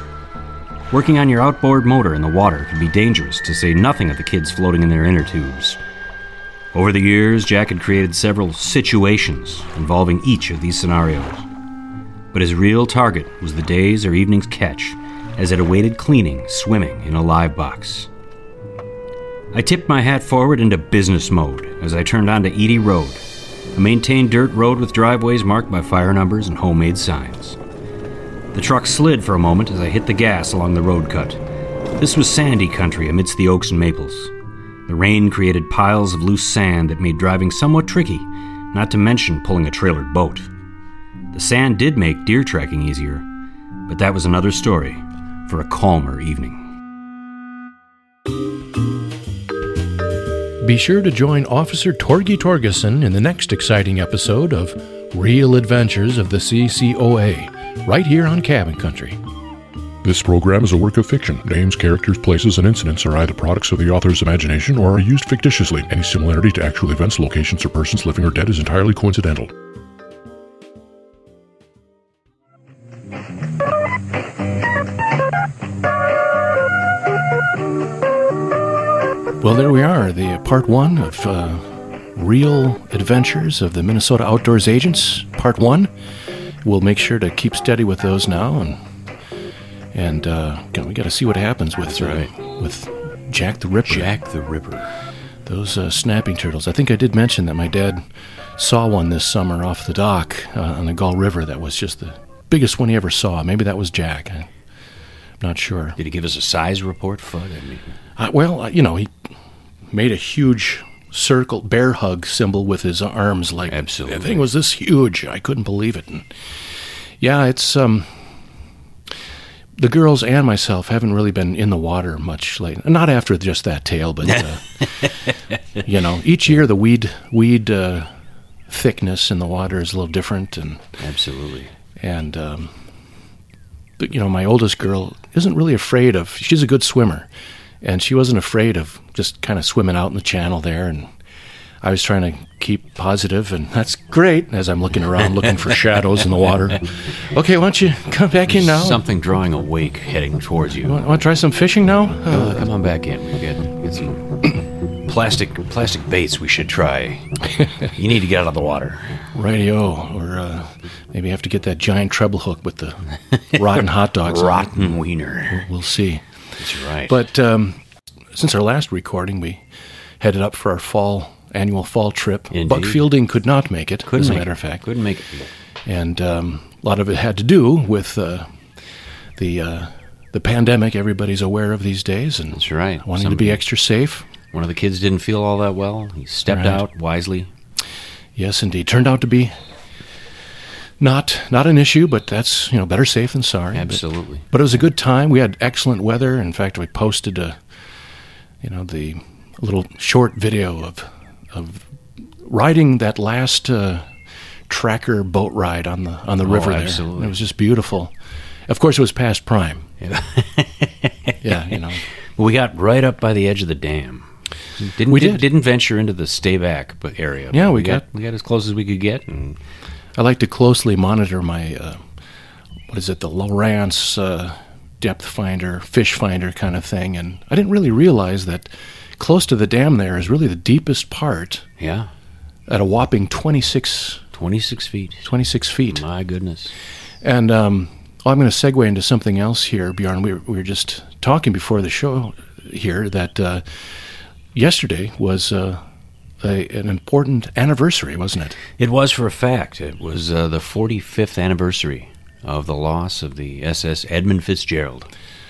[0.91, 4.17] Working on your outboard motor in the water could be dangerous, to say nothing of
[4.17, 5.77] the kids floating in their inner tubes.
[6.73, 11.35] Over the years, Jack had created several situations involving each of these scenarios.
[12.33, 14.95] But his real target was the day's or evening's catch
[15.39, 18.09] as it awaited cleaning, swimming in a live box.
[19.55, 23.09] I tipped my hat forward into business mode as I turned onto Edie Road,
[23.77, 27.55] a maintained dirt road with driveways marked by fire numbers and homemade signs.
[28.53, 31.31] The truck slid for a moment as I hit the gas along the road cut.
[32.01, 34.13] This was sandy country amidst the oaks and maples.
[34.89, 38.19] The rain created piles of loose sand that made driving somewhat tricky,
[38.75, 40.41] not to mention pulling a trailered boat.
[41.33, 43.23] The sand did make deer tracking easier,
[43.87, 45.01] but that was another story
[45.49, 46.55] for a calmer evening.
[50.65, 54.71] Be sure to join Officer Torgy Torgeson in the next exciting episode of
[55.15, 59.17] Real Adventures of the CCOA, right here on Cabin Country.
[60.03, 61.41] This program is a work of fiction.
[61.45, 65.25] Names, characters, places, and incidents are either products of the author's imagination or are used
[65.25, 65.83] fictitiously.
[65.91, 69.47] Any similarity to actual events, locations, or persons living or dead is entirely coincidental.
[79.41, 81.57] Well, there we are, the part one of uh,
[82.17, 85.87] Real Adventures of the Minnesota Outdoors Agents, part one.
[86.65, 88.77] We'll make sure to keep steady with those now, and
[89.93, 92.27] and uh, we got to see what happens with uh,
[92.61, 92.89] with
[93.31, 93.87] Jack the Ripper.
[93.87, 95.05] Jack the Ripper.
[95.45, 96.67] Those uh, snapping turtles.
[96.67, 98.03] I think I did mention that my dad
[98.57, 101.45] saw one this summer off the dock uh, on the Gull River.
[101.45, 102.13] That was just the
[102.49, 103.41] biggest one he ever saw.
[103.43, 104.29] Maybe that was Jack.
[104.31, 104.47] I'm
[105.41, 105.93] not sure.
[105.95, 107.21] Did he give us a size report?
[107.33, 107.79] I mean,
[108.17, 109.07] Uh, well, uh, you know, he
[109.91, 114.17] made a huge circle bear hug symbol with his arms like Absolutely.
[114.17, 116.23] the thing was this huge i couldn't believe it and
[117.19, 118.05] yeah it's um
[119.75, 123.63] the girls and myself haven't really been in the water much lately not after just
[123.63, 128.05] that tale but uh, you know each year the weed weed uh,
[128.69, 131.67] thickness in the water is a little different and absolutely.
[132.03, 132.69] and um,
[133.97, 137.27] but, you know my oldest girl isn't really afraid of she's a good swimmer
[137.81, 141.07] and she wasn't afraid of just kind of swimming out in the channel there and
[141.81, 145.71] i was trying to keep positive and that's great as i'm looking around looking for
[145.83, 146.79] shadows in the water
[147.37, 150.89] okay why don't you come back in now Something drawing a wake heading towards you.
[150.89, 153.19] want, want to try some fishing now Uh, come on back in.
[153.25, 154.41] We got, get some
[155.07, 157.19] plastic plastic baits we should try.
[157.95, 158.99] you need to get out of the water.
[159.35, 160.67] radio or uh,
[161.13, 162.93] maybe have to get that giant treble hook with the
[163.59, 164.41] rotten hot dogs.
[164.41, 165.65] Rotten wiener.
[165.69, 166.21] we'll see
[166.59, 167.09] That's right.
[167.09, 167.75] But um,
[168.35, 169.61] since our last recording, we
[170.19, 172.47] headed up for our fall annual fall trip.
[172.51, 172.69] Indeed.
[172.69, 174.53] Buck Fielding could not make it, couldn't as a matter it.
[174.53, 175.25] of fact, couldn't make it.
[175.87, 178.45] and um, a lot of it had to do with uh,
[179.37, 179.85] the uh,
[180.33, 180.95] the pandemic.
[180.95, 183.05] Everybody's aware of these days, and That's right.
[183.07, 184.23] wanting to be extra safe.
[184.51, 186.07] One of the kids didn't feel all that well.
[186.09, 186.67] He stepped Right.
[186.67, 187.47] out wisely.
[188.35, 189.51] Yes, indeed, turned out to be
[190.99, 193.73] not not an issue, but that's you know better safe than sorry.
[193.75, 194.41] But- Absolutely.
[194.51, 195.29] But it was a good time.
[195.29, 196.39] We had excellent weather.
[196.39, 197.57] In fact, we posted a,
[198.61, 199.15] you know, the
[199.61, 201.03] a little short video of
[201.53, 201.85] of
[202.41, 204.01] riding that last uh,
[204.69, 206.79] tracker boat ride on the on the river there.
[206.79, 207.15] Oh, absolutely.
[207.17, 208.11] And it was just beautiful.
[208.67, 209.83] Of course, it was past prime.
[209.99, 210.21] Yeah.
[211.41, 211.91] Yeah, you know.
[212.35, 214.25] But we got right up by the edge of the dam.
[214.97, 215.39] Didn't We did.
[215.39, 217.49] Didn't venture into the stay back area.
[217.53, 219.57] Yeah, but we got, got- we got as close as we could get, and
[220.17, 221.97] I like to closely monitor my uh,
[222.87, 224.55] what is it, the Lowrance uh,
[224.99, 228.67] depth finder, fish finder kind of thing, and I didn't really realize that
[229.19, 232.07] close to the dam there is really the deepest part yeah,
[232.67, 235.13] at a whopping 26, twenty six feet.
[235.23, 236.01] 26 feet.
[236.01, 236.71] My goodness.
[237.21, 237.89] And um,
[238.25, 240.21] well, I'm going to segue into something else here, Bjorn.
[240.21, 242.33] We were, we were just talking before the show
[242.71, 243.61] here that uh,
[244.53, 245.79] yesterday was uh,
[246.43, 248.57] a, an important anniversary, wasn't it?
[248.77, 249.81] It was for a fact.
[249.81, 252.09] It was uh, the 45th anniversary
[252.43, 255.05] of the loss of the SS Edmund Fitzgerald.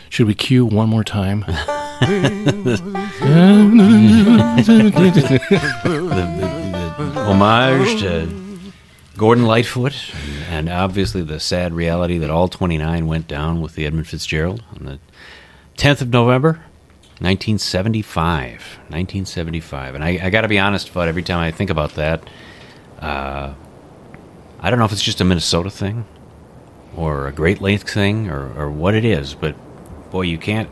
[0.10, 1.42] Should we cue one more time?
[1.48, 2.78] the, the,
[6.98, 8.28] the homage to
[9.16, 9.94] Gordon Lightfoot,
[10.50, 14.64] and, and obviously the sad reality that all 29 went down with the Edmund Fitzgerald
[14.76, 15.00] on the
[15.78, 16.64] 10th of November,
[17.20, 18.52] 1975.
[18.90, 19.96] 1975.
[19.96, 22.28] And I, I got to be honest, Fudd, every time I think about that,
[23.00, 23.54] uh,
[24.60, 26.06] I don't know if it's just a Minnesota thing
[26.96, 29.56] or a Great Lakes thing or, or what it is, but
[30.12, 30.70] boy, you can't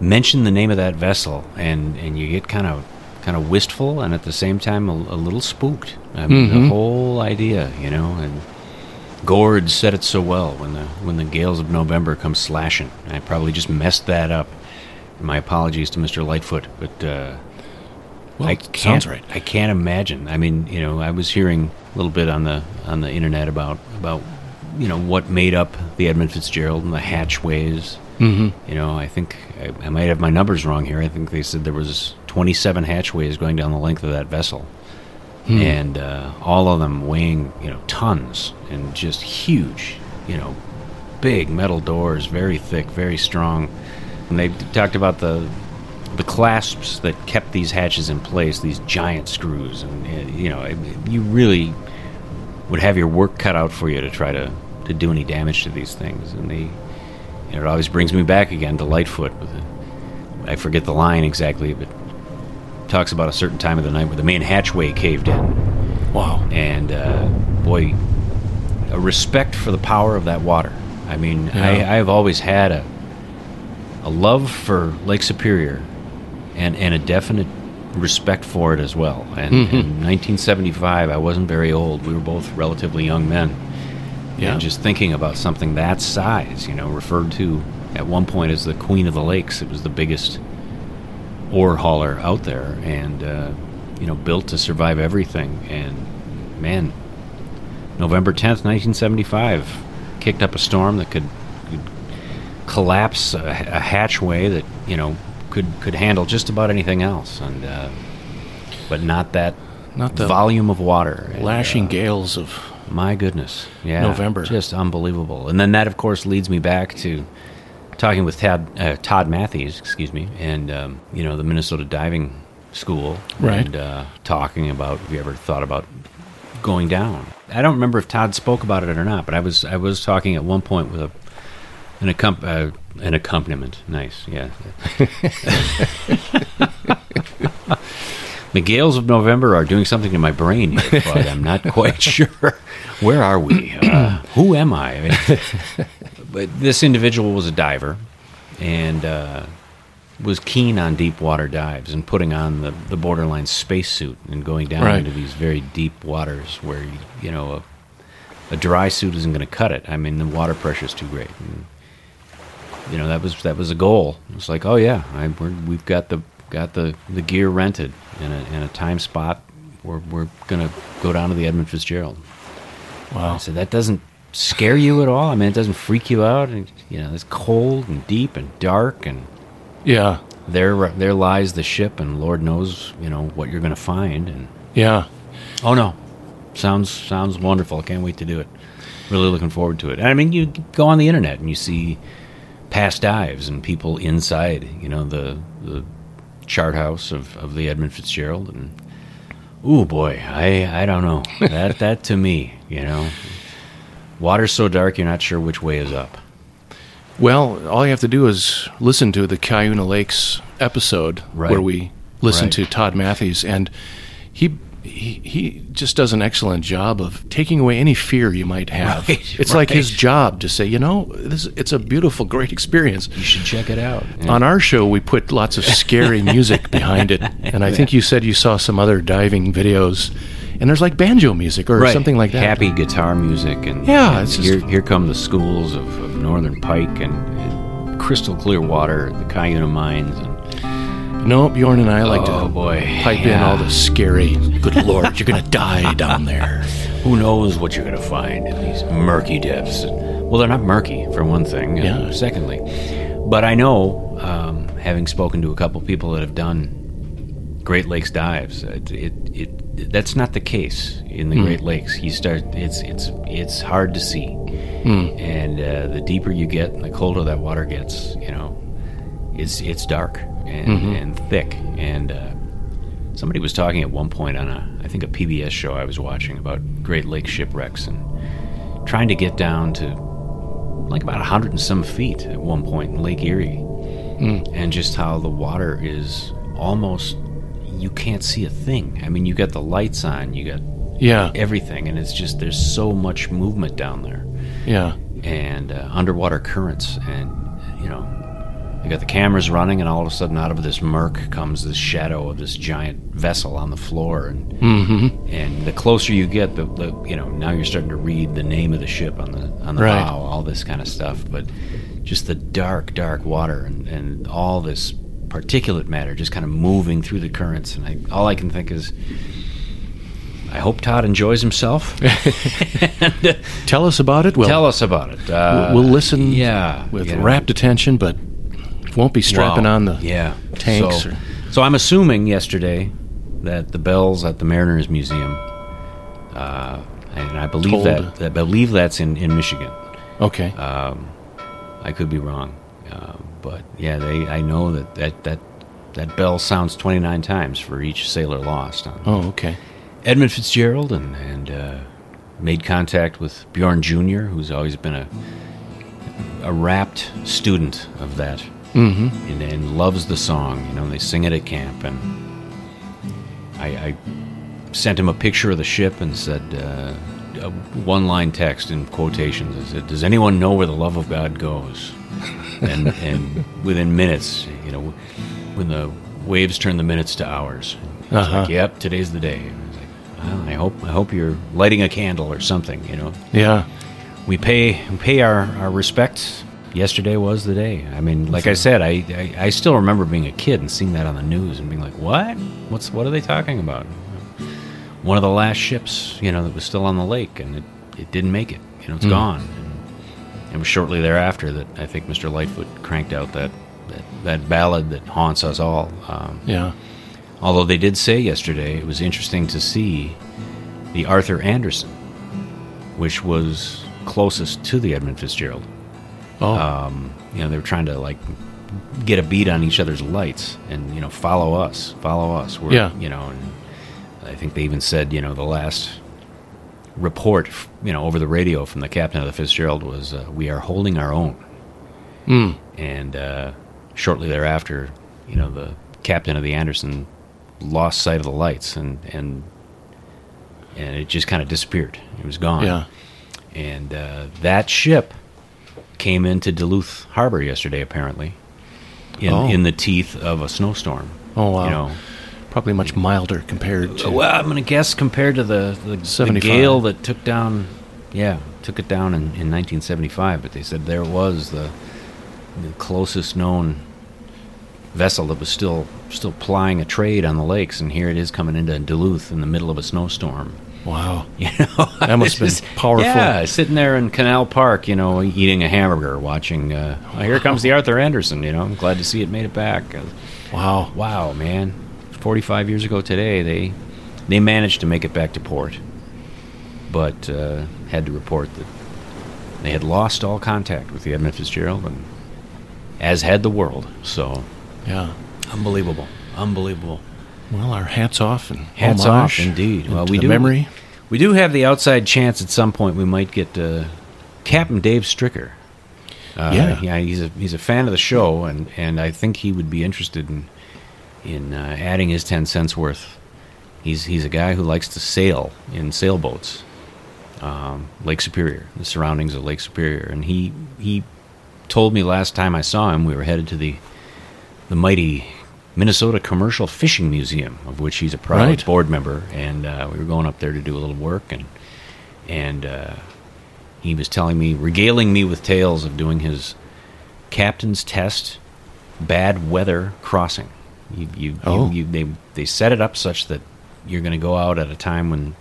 [0.00, 2.84] mention the name of that vessel and, and you get kind of
[3.22, 5.96] kind of wistful and at the same time a, a little spooked.
[6.14, 8.42] I mean, the whole idea, you know, and
[9.24, 12.90] Gord said it so well when the when the gales of November come slashing.
[13.08, 14.46] I probably just messed that up.
[15.20, 16.26] My apologies to Mr.
[16.26, 17.36] Lightfoot, but uh,
[18.38, 19.24] Well, I can't, sounds right.
[19.30, 20.28] I can't imagine.
[20.28, 23.48] I mean, you know, I was hearing a little bit on the on the internet
[23.48, 24.22] about about
[24.78, 27.98] you know what made up the Edmund Fitzgerald and the hatchways.
[28.18, 28.68] Mm-hmm.
[28.68, 31.00] You know, I think I, I might have my numbers wrong here.
[31.00, 34.66] I think they said there was 27 hatchways going down the length of that vessel,
[35.46, 39.96] and uh, all of them weighing you know tons and just huge.
[40.26, 40.56] You know,
[41.20, 43.68] big metal doors, very thick, very strong.
[44.30, 45.48] And they talked about the
[46.16, 50.62] the clasps that kept these hatches in place, these giant screws, and, uh, you know,
[50.62, 51.74] it- you really
[52.70, 54.48] would have your work cut out for you to try to,
[54.84, 56.32] to do any damage to these things.
[56.32, 56.58] And they,
[57.50, 60.94] you know, it always brings me back again to Lightfoot with the, I forget the
[60.94, 61.88] line exactly, but
[62.86, 66.46] talks about a certain time of the night where the main hatchway caved in Wow.
[66.52, 67.24] and uh,
[67.64, 67.92] boy,
[68.92, 70.72] a respect for the power of that water.
[71.08, 71.88] I, I mean, Yeah.
[71.90, 72.84] I, I've always had a
[74.04, 75.82] a love for Lake Superior,
[76.54, 77.46] and and a definite
[77.94, 79.26] respect for it as well.
[79.36, 79.76] And Mm-hmm.
[79.76, 82.06] in 1975, I wasn't very old.
[82.06, 83.54] We were both relatively young men.
[84.36, 84.52] Yeah.
[84.52, 87.62] And just thinking about something that size, you know, referred to
[87.94, 89.62] at one point as the Queen of the Lakes.
[89.62, 90.40] It was the biggest
[91.52, 93.52] ore hauler out there, and uh,
[94.00, 95.60] you know, built to survive everything.
[95.70, 96.92] And man,
[97.98, 99.68] November 10th, 1975,
[100.18, 101.30] kicked up a storm that could, could
[102.66, 105.16] collapse a, a hatchway that you know
[105.50, 107.88] could could handle just about anything else, and uh,
[108.88, 109.54] but not that
[109.96, 111.30] Not the volume of water.
[111.34, 113.66] And, lashing uh, gales of my goodness.
[113.82, 114.02] Yeah.
[114.02, 114.42] November.
[114.44, 115.48] Just unbelievable.
[115.48, 117.24] And then that, of course, leads me back to
[117.96, 122.42] talking with Todd, uh, Todd Matthews, excuse me, and, um, you know, the Minnesota Diving
[122.72, 123.16] School.
[123.40, 123.64] Right.
[123.66, 125.86] And uh, talking about, have you ever thought about
[126.62, 127.26] going down?
[127.48, 130.04] I don't remember if Todd spoke about it or not, but I was I was
[130.04, 131.10] talking at one point with a
[132.00, 132.70] an, accom- uh,
[133.02, 133.82] an accompaniment.
[133.88, 134.50] Nice, yeah.
[138.52, 142.00] The gales of November are doing something to my brain, here, but I'm not quite
[142.02, 142.56] sure.
[143.00, 143.76] Where are we?
[143.82, 144.96] Uh, who am I?
[144.96, 145.88] I mean,
[146.30, 147.96] but this individual was a diver
[148.60, 149.46] and uh,
[150.22, 154.68] was keen on deep water dives and putting on the, the borderline spacesuit and going
[154.68, 154.98] down Right.
[154.98, 156.92] into these very deep waters where, you,
[157.22, 157.64] you know,
[158.50, 159.84] a, a dry suit isn't going to cut it.
[159.88, 161.30] I mean, the water pressure is too great.
[161.40, 161.64] And,
[162.90, 164.16] you know, that was that was a goal.
[164.34, 166.20] It's like, oh yeah, I, we're, we've got the
[166.50, 169.42] got the, the gear rented in a, in a time spot.
[169.82, 170.72] We're, we're going to
[171.02, 172.16] go down to the Edmund Fitzgerald.
[173.14, 173.38] Wow.
[173.38, 174.00] said, that doesn't
[174.32, 175.30] scare you at all?
[175.30, 176.48] I mean, it doesn't freak you out?
[176.50, 179.26] And, you know, it's cold and deep and dark, and
[179.84, 180.18] Yeah.
[180.48, 184.28] there there lies the ship, and Lord knows, you know, what you're going to find.
[184.28, 185.06] And Yeah.
[185.64, 185.94] oh no,
[186.54, 187.78] sounds sounds wonderful.
[187.78, 188.46] I can't wait to do it.
[189.10, 189.98] Really looking forward to it.
[189.98, 191.98] And I mean, you go on the internet and you see
[192.74, 195.84] past dives and people inside, you know, the the
[196.44, 198.70] chart house of, of the Edmund Fitzgerald, and
[199.62, 203.08] oh boy, I I don't know that that to me, you know,
[204.18, 206.18] water's so dark you're not sure which way is up.
[207.16, 211.52] Well, all you have to do is listen to the Cuyuna Lakes episode Right.
[211.52, 212.52] where we listen Right.
[212.54, 213.70] to Todd Matthews, and
[214.32, 218.70] he, he he just does an excellent job of taking away any fear you might
[218.70, 219.08] have.
[219.14, 223.08] Right, it's like his job to say, you know, this it's a beautiful, great experience.
[223.16, 224.04] You should check it out.
[224.28, 228.00] On our show, we put lots of scary music behind it, and I think you
[228.02, 230.14] said you saw some other diving videos,
[230.60, 231.92] and there's like banjo music or Right.
[231.92, 232.42] something like that.
[232.42, 236.16] Happy guitar music and Yeah, and it's just- here here come the schools of, of
[236.16, 240.33] Northern Pike and, and crystal clear water, the Cuyuna mines, and
[241.26, 242.80] No, Bjorn and I like Oh, to boy.
[243.02, 244.36] pipe in all the scary.
[244.58, 246.58] Good lord, you're gonna die down there.
[247.02, 249.84] who knows what you're going to find in these murky depths.
[249.86, 251.76] Well, they're not murky for one thing.
[251.76, 252.10] Yeah.
[252.12, 252.60] secondly,
[253.26, 258.10] but I know, um, having spoken to a couple people that have done Great Lakes
[258.10, 261.98] dives, it, it, it that's not the case in the Great Lakes.
[262.00, 264.28] You start it's it's it's hard to see,
[264.84, 268.56] and uh, the deeper you get, and the colder that water gets, you know,
[269.34, 270.20] it's it's dark
[270.54, 271.54] and, and thick.
[271.76, 272.30] And uh,
[273.14, 275.98] somebody was talking at one point on a I think a PBS show I was
[275.98, 277.98] watching about Great Lake shipwrecks and
[278.86, 279.94] trying to get down to
[280.88, 283.56] like about a hundred and some feet at one point in Lake Erie,
[284.52, 287.16] and just how the water is almost
[287.72, 289.00] you can't see a thing.
[289.04, 290.60] I mean, you got the lights on, you got
[291.00, 294.24] Yeah, everything, and it's just there's so much movement down there.
[294.66, 294.94] Yeah,
[295.24, 297.30] and uh, underwater currents, and
[297.82, 298.02] you know,
[298.84, 301.64] you got the cameras running, and all of a sudden, out of this murk comes
[301.64, 304.52] this shadow of this giant vessel on the floor, and
[305.30, 308.42] and the closer you get, the, the you know now you're starting to read the
[308.42, 310.04] name of the ship on the on the Right.
[310.04, 311.46] bow, all this kind of stuff, but
[312.02, 314.92] just the dark, dark water, and and all this
[315.28, 318.70] particulate matter just kind of moving through the currents, and I, all I can think
[318.70, 318.92] is.
[320.52, 322.00] I hope Todd enjoys himself.
[323.02, 323.32] and, uh,
[323.66, 324.36] Tell us about it.
[324.36, 325.28] We'll, Tell us about it.
[325.28, 327.22] Uh, we'll listen yeah, with you know.
[327.22, 328.16] rapt attention, but
[328.96, 329.74] won't be strapping Wow.
[329.76, 331.16] on the yeah tanks So, or-
[331.50, 332.90] so I'm assuming yesterday
[333.42, 335.36] that the bells at the Mariners Museum,
[336.34, 336.80] uh,
[337.14, 337.84] and I believe Tolled.
[337.86, 339.70] that, that I believe that's in in Michigan.
[340.20, 340.50] Okay.
[340.52, 341.08] Um,
[341.82, 342.54] I could be wrong,
[342.90, 345.38] uh, but yeah, they I know that that that
[345.94, 349.56] that bell sounds 29 times for each sailor lost on oh, okay.
[350.04, 351.78] Edmund Fitzgerald and and uh,
[352.40, 355.06] made contact with Bjorn Jr., who's always been a
[356.42, 358.42] a rapt student of that
[358.74, 359.30] Mm-hmm.
[359.30, 360.66] and, and loves the song.
[360.68, 361.96] You know, they sing it at camp, and
[363.58, 363.96] I, I
[364.72, 366.92] sent him a picture of the ship and said, uh,
[367.40, 367.50] a
[367.84, 369.56] one-line text in quotations.
[369.56, 371.92] It said, "Does anyone know where the love of God goes?"
[372.62, 374.80] And and within minutes, you know,
[375.56, 375.90] when the
[376.24, 377.76] waves turn the minutes to hours,
[378.10, 378.40] Uh-huh.
[378.40, 379.50] like, "Yep, today's the day."
[380.20, 382.82] I like, well, I hope I hope you're lighting a candle or something.
[382.88, 383.64] You know, Yeah.
[384.26, 386.43] we pay we pay our, our respect.
[386.74, 387.86] Yesterday was the day.
[387.86, 390.92] I mean, like I said, I, I I still remember being a kid and seeing
[390.94, 392.36] that on the news and being like, "What?
[392.68, 393.86] What's what are they talking about?"
[395.02, 397.64] One of the last ships, you know, that was still on the lake, and it,
[397.98, 398.60] it didn't make it.
[398.82, 399.40] You know, it's gone.
[399.40, 402.30] And it was shortly thereafter that I think Mr.
[402.32, 403.50] Lightfoot cranked out that
[403.88, 405.92] that, that ballad that haunts us all.
[406.08, 406.72] Um, Yeah.
[407.40, 410.16] Although they did say yesterday, it was interesting to see
[410.94, 411.90] the Arthur Anderson,
[412.96, 415.62] which was closest to the Edmund Fitzgerald.
[416.40, 416.54] Oh.
[416.54, 418.18] Um, you know, they were trying to like
[419.04, 422.58] get a beat on each other's lights and you know follow us, follow us.
[422.60, 422.94] We're, Yeah.
[422.98, 423.52] You know, and
[424.24, 425.90] I think they even said you know the last
[426.96, 427.48] report
[427.82, 430.60] you know over the radio from the captain of the Fitzgerald was uh, we are
[430.60, 431.36] holding our own
[432.26, 432.56] Mm.
[432.78, 433.52] and uh,
[433.94, 434.88] shortly thereafter,
[435.28, 437.06] you know, the captain of the Anderson
[437.60, 439.42] lost sight of the lights, and and
[440.74, 441.98] and it just kind of disappeared.
[442.18, 442.64] It was gone.
[442.64, 442.84] Yeah.
[443.54, 445.12] And uh, that ship
[446.04, 448.34] came into Duluth Harbor yesterday, apparently,
[449.18, 449.48] in Oh.
[449.48, 451.08] in the teeth of a snowstorm.
[451.34, 451.64] Oh, wow.
[451.64, 451.90] You know,
[452.50, 454.10] Probably much milder compared to.
[454.10, 455.96] well, I'm going to guess compared to the the,
[456.32, 457.66] the gale that took down,
[458.12, 460.42] yeah, took it down in, in 1975.
[460.42, 461.70] But they said there was the
[462.62, 463.76] the closest known
[464.94, 468.30] vessel that was still still plying a trade on the lakes, and here it is
[468.30, 470.52] coming into Duluth in the middle of a snowstorm.
[470.84, 471.26] Wow.
[471.38, 473.04] You know, That must have been powerful.
[473.04, 476.72] Yeah, sitting there in Canal Park, you know, eating a hamburger, watching.
[476.72, 478.42] Uh, oh, here comes the Arthur Anderson.
[478.42, 479.94] You know, I'm glad to see it made it back.
[479.94, 480.02] Uh,
[480.52, 480.92] Wow.
[480.94, 481.72] Wow, man!
[482.12, 483.72] Forty-five years ago today, they
[484.28, 485.78] they managed to make it back to port,
[486.92, 488.66] but uh, had to report that
[489.62, 492.04] they had lost all contact with the Edmund Fitzgerald, and
[493.00, 493.86] as had the world.
[494.02, 494.44] So
[494.86, 495.12] Yeah.
[495.52, 496.06] unbelievable,
[496.36, 497.00] unbelievable.
[497.50, 499.88] Well, our hats off and Hats homage off, indeed.
[499.88, 500.68] Well, we do memory.
[501.10, 503.84] We do have the outside chance at some point we might get uh,
[504.44, 505.50] Captain Dave Stricker.
[506.36, 506.80] Uh, Yeah.
[506.80, 509.70] yeah, he's a he's a fan of the show, and, and I think he would
[509.70, 510.46] be interested in
[511.24, 513.18] in uh, adding his ten cents worth.
[513.82, 516.64] He's he's a guy who likes to sail in sailboats,
[517.40, 521.04] um, Lake Superior, the surroundings of Lake Superior, and he he
[521.68, 523.76] told me last time I saw him we were headed to the
[524.70, 525.26] the mighty
[525.76, 528.64] Minnesota Commercial Fishing Museum, of which he's a proud Right.
[528.64, 531.44] board member, and uh, we were going up there to do a little work, and
[532.28, 532.94] and uh,
[533.82, 536.54] he was telling me, regaling me with tales of doing his
[537.30, 538.38] captain's test
[539.00, 540.48] bad weather crossing.
[540.96, 541.70] You, you, Oh.
[541.70, 543.40] you, you they they set it up such that
[543.86, 545.34] you're going to go out at a time when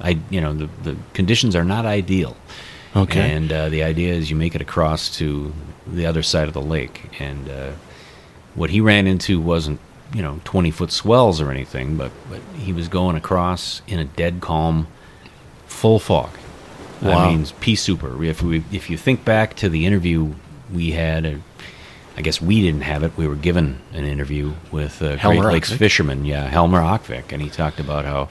[0.00, 2.36] I you know the the conditions are not ideal.
[2.94, 3.30] Okay.
[3.32, 5.52] And uh, the idea is you make it across to
[5.86, 7.10] the other side of the lake.
[7.20, 7.72] And uh,
[8.56, 9.78] what he ran into wasn't,
[10.14, 14.04] you know, 20 foot swells or anything, but, but he was going across in a
[14.04, 14.86] dead calm,
[15.66, 16.30] full fog.
[17.02, 17.18] Wow.
[17.18, 18.22] I mean, pea super.
[18.24, 20.34] If, we, if you think back to the interview
[20.72, 21.34] we had, uh,
[22.16, 23.12] I guess we didn't have it.
[23.16, 25.76] We were given an interview with uh, Great Helmer Lakes Aakvik?
[25.78, 28.30] fisherman, yeah, Helmer Aakvik, and he talked about how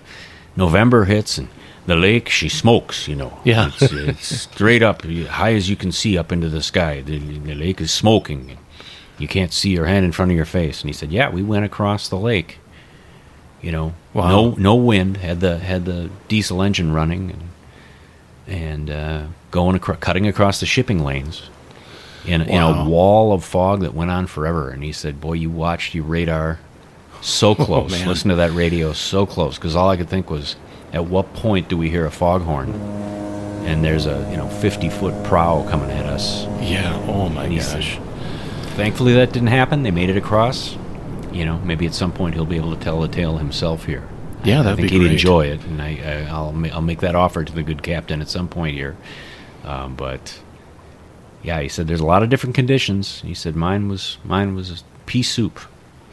[0.56, 1.48] November hits and
[1.86, 3.08] the lake she smokes.
[3.08, 3.68] You know, Yeah.
[3.68, 7.02] it's, it's straight up, high as you can see up into the sky.
[7.02, 8.58] The, the lake is smoking.
[9.18, 10.82] You can't see your hand in front of your face.
[10.82, 12.60] And he said, "Yeah, we went across the lake.
[13.62, 14.30] You know, Wow.
[14.30, 15.18] no no wind.
[15.18, 17.50] Had the had the diesel engine running and
[18.48, 21.50] and uh, going across, cutting across the shipping lanes."
[22.28, 25.52] In, in a wall of fog that went on forever, and he said, "Boy, you
[25.52, 26.60] watched your radar
[27.22, 27.92] so close.
[27.92, 28.08] man.
[28.08, 30.56] Listen to that radio so close, because all I could think was,
[30.92, 32.72] at what point do we hear a foghorn?
[33.66, 36.46] And there's a you know 50 foot prow coming at us.
[36.62, 36.96] Yeah.
[37.08, 38.00] Oh my he said, gosh.
[38.76, 39.84] Thankfully, that didn't happen.
[39.84, 40.76] They made it across.
[41.32, 44.08] You know, maybe at some point he'll be able to tell the tale himself here.
[44.44, 44.88] Yeah, that'd be great.
[44.88, 45.12] I think be he'd great.
[45.12, 48.22] enjoy it, and I, I, I'll ma- I'll make that offer to the good captain
[48.22, 48.96] at some point here.
[49.64, 50.40] Um, but
[51.42, 53.22] yeah, he said there's a lot of different conditions.
[53.22, 55.60] He said mine was mine was pea soup.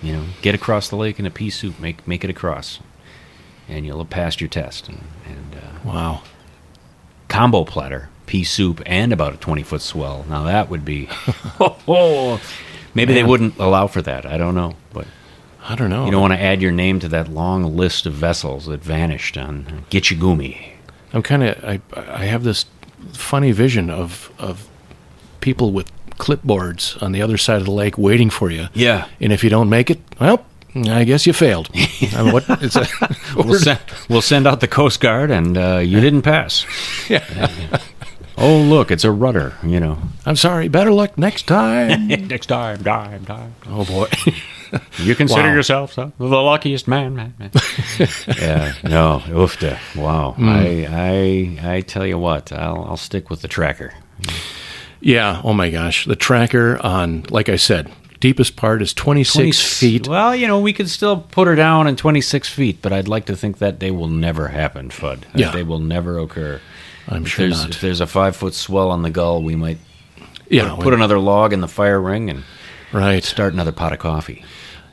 [0.02, 2.80] You know, get across the lake in a pea soup, make make it across,
[3.68, 4.88] and you'll have passed your test.
[4.88, 6.22] And, and uh, Wow.
[7.28, 10.24] combo platter, pea soup, and about a 20 foot swell.
[10.28, 11.08] Now that would be.
[11.60, 12.40] oh,
[12.94, 14.26] maybe they wouldn't allow for that.
[14.26, 14.76] I don't know.
[14.92, 15.06] But
[15.62, 16.04] I don't know.
[16.04, 19.36] you don't want to add your name to that long list of vessels that vanished
[19.36, 20.72] on Gitchigumi.
[21.12, 22.66] I'm kind of I I have this
[23.12, 24.68] funny vision of of
[25.40, 25.90] people with
[26.22, 28.68] clipboards on the other side of the lake waiting for you.
[28.74, 29.08] Yeah.
[29.20, 30.44] And if you don't make it, well,
[30.74, 31.68] I guess you failed.
[31.74, 32.86] I mean, what, it's a,
[33.36, 36.64] We'll send, we'll send out the Coast Guard, and uh, you didn't pass.
[38.38, 39.98] Oh, look, it's a rudder, you know.
[40.26, 40.68] I'm sorry.
[40.68, 42.08] Better luck next time.
[42.28, 43.54] Next time, time, time.
[43.68, 44.08] oh boy.
[44.96, 45.54] You consider Wow.
[45.54, 47.50] yourself the luckiest man, man, man.
[48.38, 49.78] yeah, no, oofta.
[49.94, 50.32] Wow.
[50.32, 50.48] Hmm.
[50.48, 53.92] I, I, I tell you what, I'll, I'll stick with the tracker.
[55.02, 55.42] yeah.
[55.44, 56.06] Oh my gosh.
[56.06, 60.08] The tracker on, like I said, deepest part is 26 20 feet.
[60.08, 63.26] Well, you know, we could still put her down in 26 feet, but I'd like
[63.26, 65.20] to think that day will never happen, Fudd.
[65.32, 65.52] That Yeah.
[65.52, 66.62] day will never occur.
[67.09, 67.70] I'm sure there's, not.
[67.70, 69.78] if there's a five foot swell on the gull, we might
[70.48, 70.76] Yeah.
[70.80, 72.44] put another log in the fire ring and
[72.92, 73.24] right.
[73.24, 74.44] start another pot of coffee,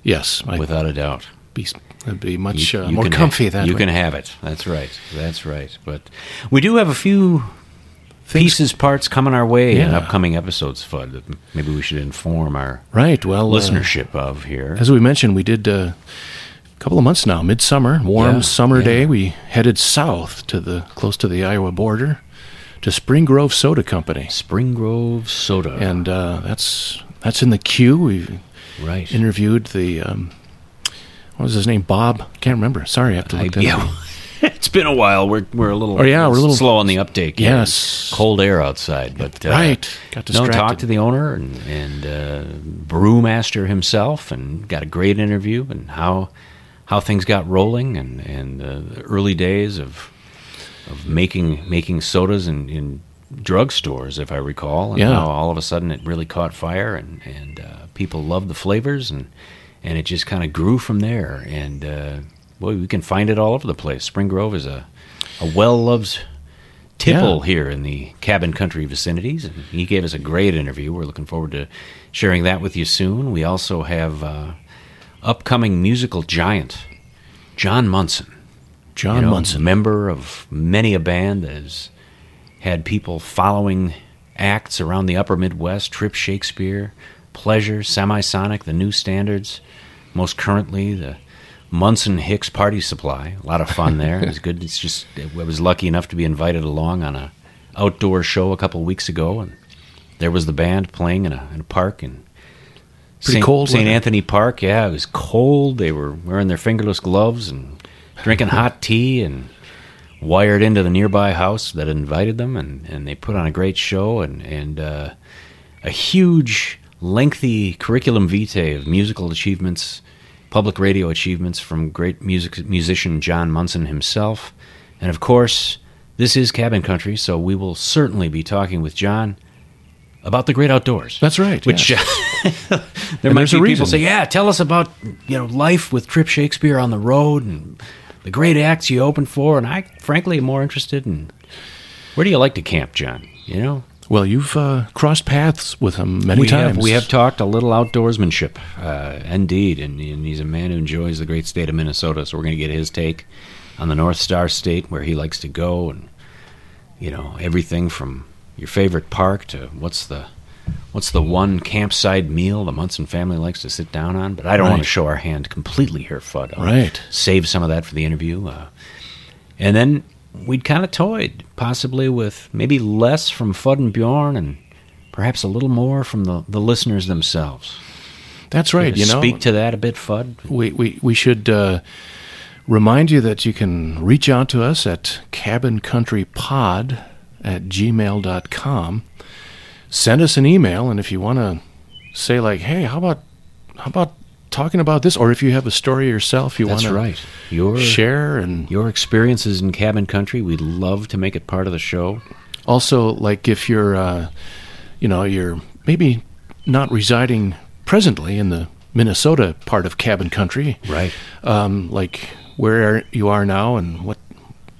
[0.03, 0.41] Yes.
[0.47, 1.28] I, without a doubt.
[1.53, 1.68] be,
[2.07, 3.80] it'd be much You- uh, you more comfy ha- that You way.
[3.80, 4.32] can have it.
[4.41, 4.89] That's right.
[5.14, 5.78] That's right.
[5.86, 6.01] But
[6.49, 7.43] we do have a few
[8.26, 12.55] Things- pieces, parts coming our way in upcoming episodes, Fudd, that maybe we should inform
[12.55, 13.24] our Right.
[13.26, 14.78] Well, uh, listenership of here.
[14.80, 15.91] as we mentioned, we did uh,
[16.80, 18.86] couple of months now, midsummer, warm Yeah, summer yeah.
[18.86, 19.05] day.
[19.05, 22.19] We headed south to the close to the Iowa border
[22.82, 25.73] to Spring Grove Soda Company, Spring Grove Soda.
[25.75, 27.97] and uh, that's that's in the queue.
[27.97, 28.39] We
[28.82, 29.11] right.
[29.13, 30.32] interviewed the um,
[31.36, 31.82] what was his name?
[31.82, 32.19] Bob.
[32.41, 32.86] Can't remember.
[32.86, 33.93] Sorry, I have to look that yeah, up.
[34.41, 35.27] it's been a while.
[35.27, 37.39] We're we're a little Oh, yeah, we're a little- slow on the uptake.
[37.39, 38.09] Yes.
[38.13, 39.99] cold air outside, but uh, Right.
[40.11, 42.43] Got No, talk to the owner and and uh,
[42.88, 46.30] brewmaster himself, and got a great interview and how
[46.89, 50.09] how things got rolling and and uh, the early days of
[50.91, 55.13] of making making sodas in, in drugstores, if I recall, and Yeah.
[55.13, 58.55] how all of a sudden it really caught fire and and uh, people loved the
[58.65, 59.25] flavors and
[59.83, 61.45] and it just kind of grew from there.
[61.47, 62.15] And uh,
[62.59, 64.03] boy, we can find it all over the place.
[64.03, 64.87] Spring Grove is a
[65.41, 66.19] a well loved
[66.97, 67.45] tipple Yeah.
[67.45, 70.91] here in the cabin country vicinities, and he gave us a great interview.
[70.91, 71.67] We're looking forward to
[72.11, 73.31] sharing that with you soon.
[73.31, 74.51] We also have uh,
[75.22, 76.86] upcoming musical giant
[77.55, 78.34] John Munson.
[78.95, 79.63] John you know, Munson.
[79.63, 81.89] member of many a band that has
[82.61, 83.93] had people following
[84.38, 86.93] acts around the upper Midwest, Trip Shakespeare,
[87.34, 89.61] Pleasure, Semisonic, the New Standards,
[90.13, 91.17] most currently the
[91.72, 93.38] Munson Hicks Party Supply.
[93.41, 94.20] A lot of fun there.
[94.24, 94.63] It was good.
[94.63, 97.32] It's just I was lucky enough to be invited along on a
[97.76, 99.55] outdoor show a couple weeks ago, and
[100.17, 102.24] there was the band playing in a, in a park in
[103.22, 103.45] Pretty St.
[103.45, 103.88] cold St.
[103.88, 104.61] Anthony Park.
[104.61, 105.78] Yeah, it was cold.
[105.78, 107.82] They were wearing their fingerless gloves and
[108.24, 109.49] drinking hot tea and
[110.22, 113.78] wired into the nearby house that invited them, and, and they put on a great
[113.78, 115.13] show and and uh,
[115.84, 120.01] a huge, lengthy curriculum vitae of musical achievements,
[120.49, 124.53] public radio achievements from great music musician John Munson himself,
[125.01, 125.78] and of course,
[126.17, 129.38] this is Cabin Country, so we will certainly be talking with John
[130.24, 131.17] about the great outdoors.
[131.20, 132.05] That's right, Which yes.
[132.70, 132.82] there
[133.24, 134.89] And might be people say, "Yeah, tell us about
[135.28, 137.82] you know life with Trip Shakespeare on the road and
[138.24, 141.32] the great acts you opened for." And I, frankly, am more interested in
[142.15, 143.28] where do you like to camp, John?
[143.45, 146.76] You know, Well, you've uh, crossed paths with him many we times.
[146.76, 150.78] have we have talked a little outdoorsmanship, uh, indeed, and, and he's a man who
[150.78, 152.26] enjoys the great state of Minnesota.
[152.26, 153.26] So we're going to get his take
[153.80, 156.09] on the North Star State, where he likes to go, and
[156.99, 158.26] you know everything from
[158.60, 160.26] your favorite park to what's the
[160.91, 164.36] what's the one campsite meal the Munson family likes to sit down on.
[164.36, 166.57] But I don't want to show our hand completely here, Fudd.
[166.57, 167.01] I'll Right.
[167.10, 168.68] Save some of that for the interview, uh,
[169.57, 170.03] and then
[170.45, 174.57] we'd kind of toyed possibly with maybe less from Fudd and Bjorn and
[175.12, 177.78] perhaps a little more from the, the listeners themselves.
[178.51, 178.95] That's right.
[178.95, 180.36] You know, speak to that a bit, Fudd.
[180.49, 181.82] we, we, we should uh,
[182.68, 187.03] remind you that you can reach out to us at cabincountrypod
[187.43, 189.03] at gmail.com.
[189.89, 191.61] Send us an email, and if you want to
[192.13, 193.19] say, like, hey, how about
[193.77, 194.13] how about
[194.51, 195.17] talking about this?
[195.17, 197.19] Or if you have a story yourself you want to right.
[197.49, 201.73] Your share, and your experiences in cabin country, we'd love to make it part of
[201.73, 202.21] the show.
[202.67, 204.29] also, like, if you're, uh,
[204.99, 206.21] you know, you're maybe
[206.67, 211.11] not residing presently in the Minnesota part of cabin country, Right.
[211.43, 214.17] um, like where you are now and what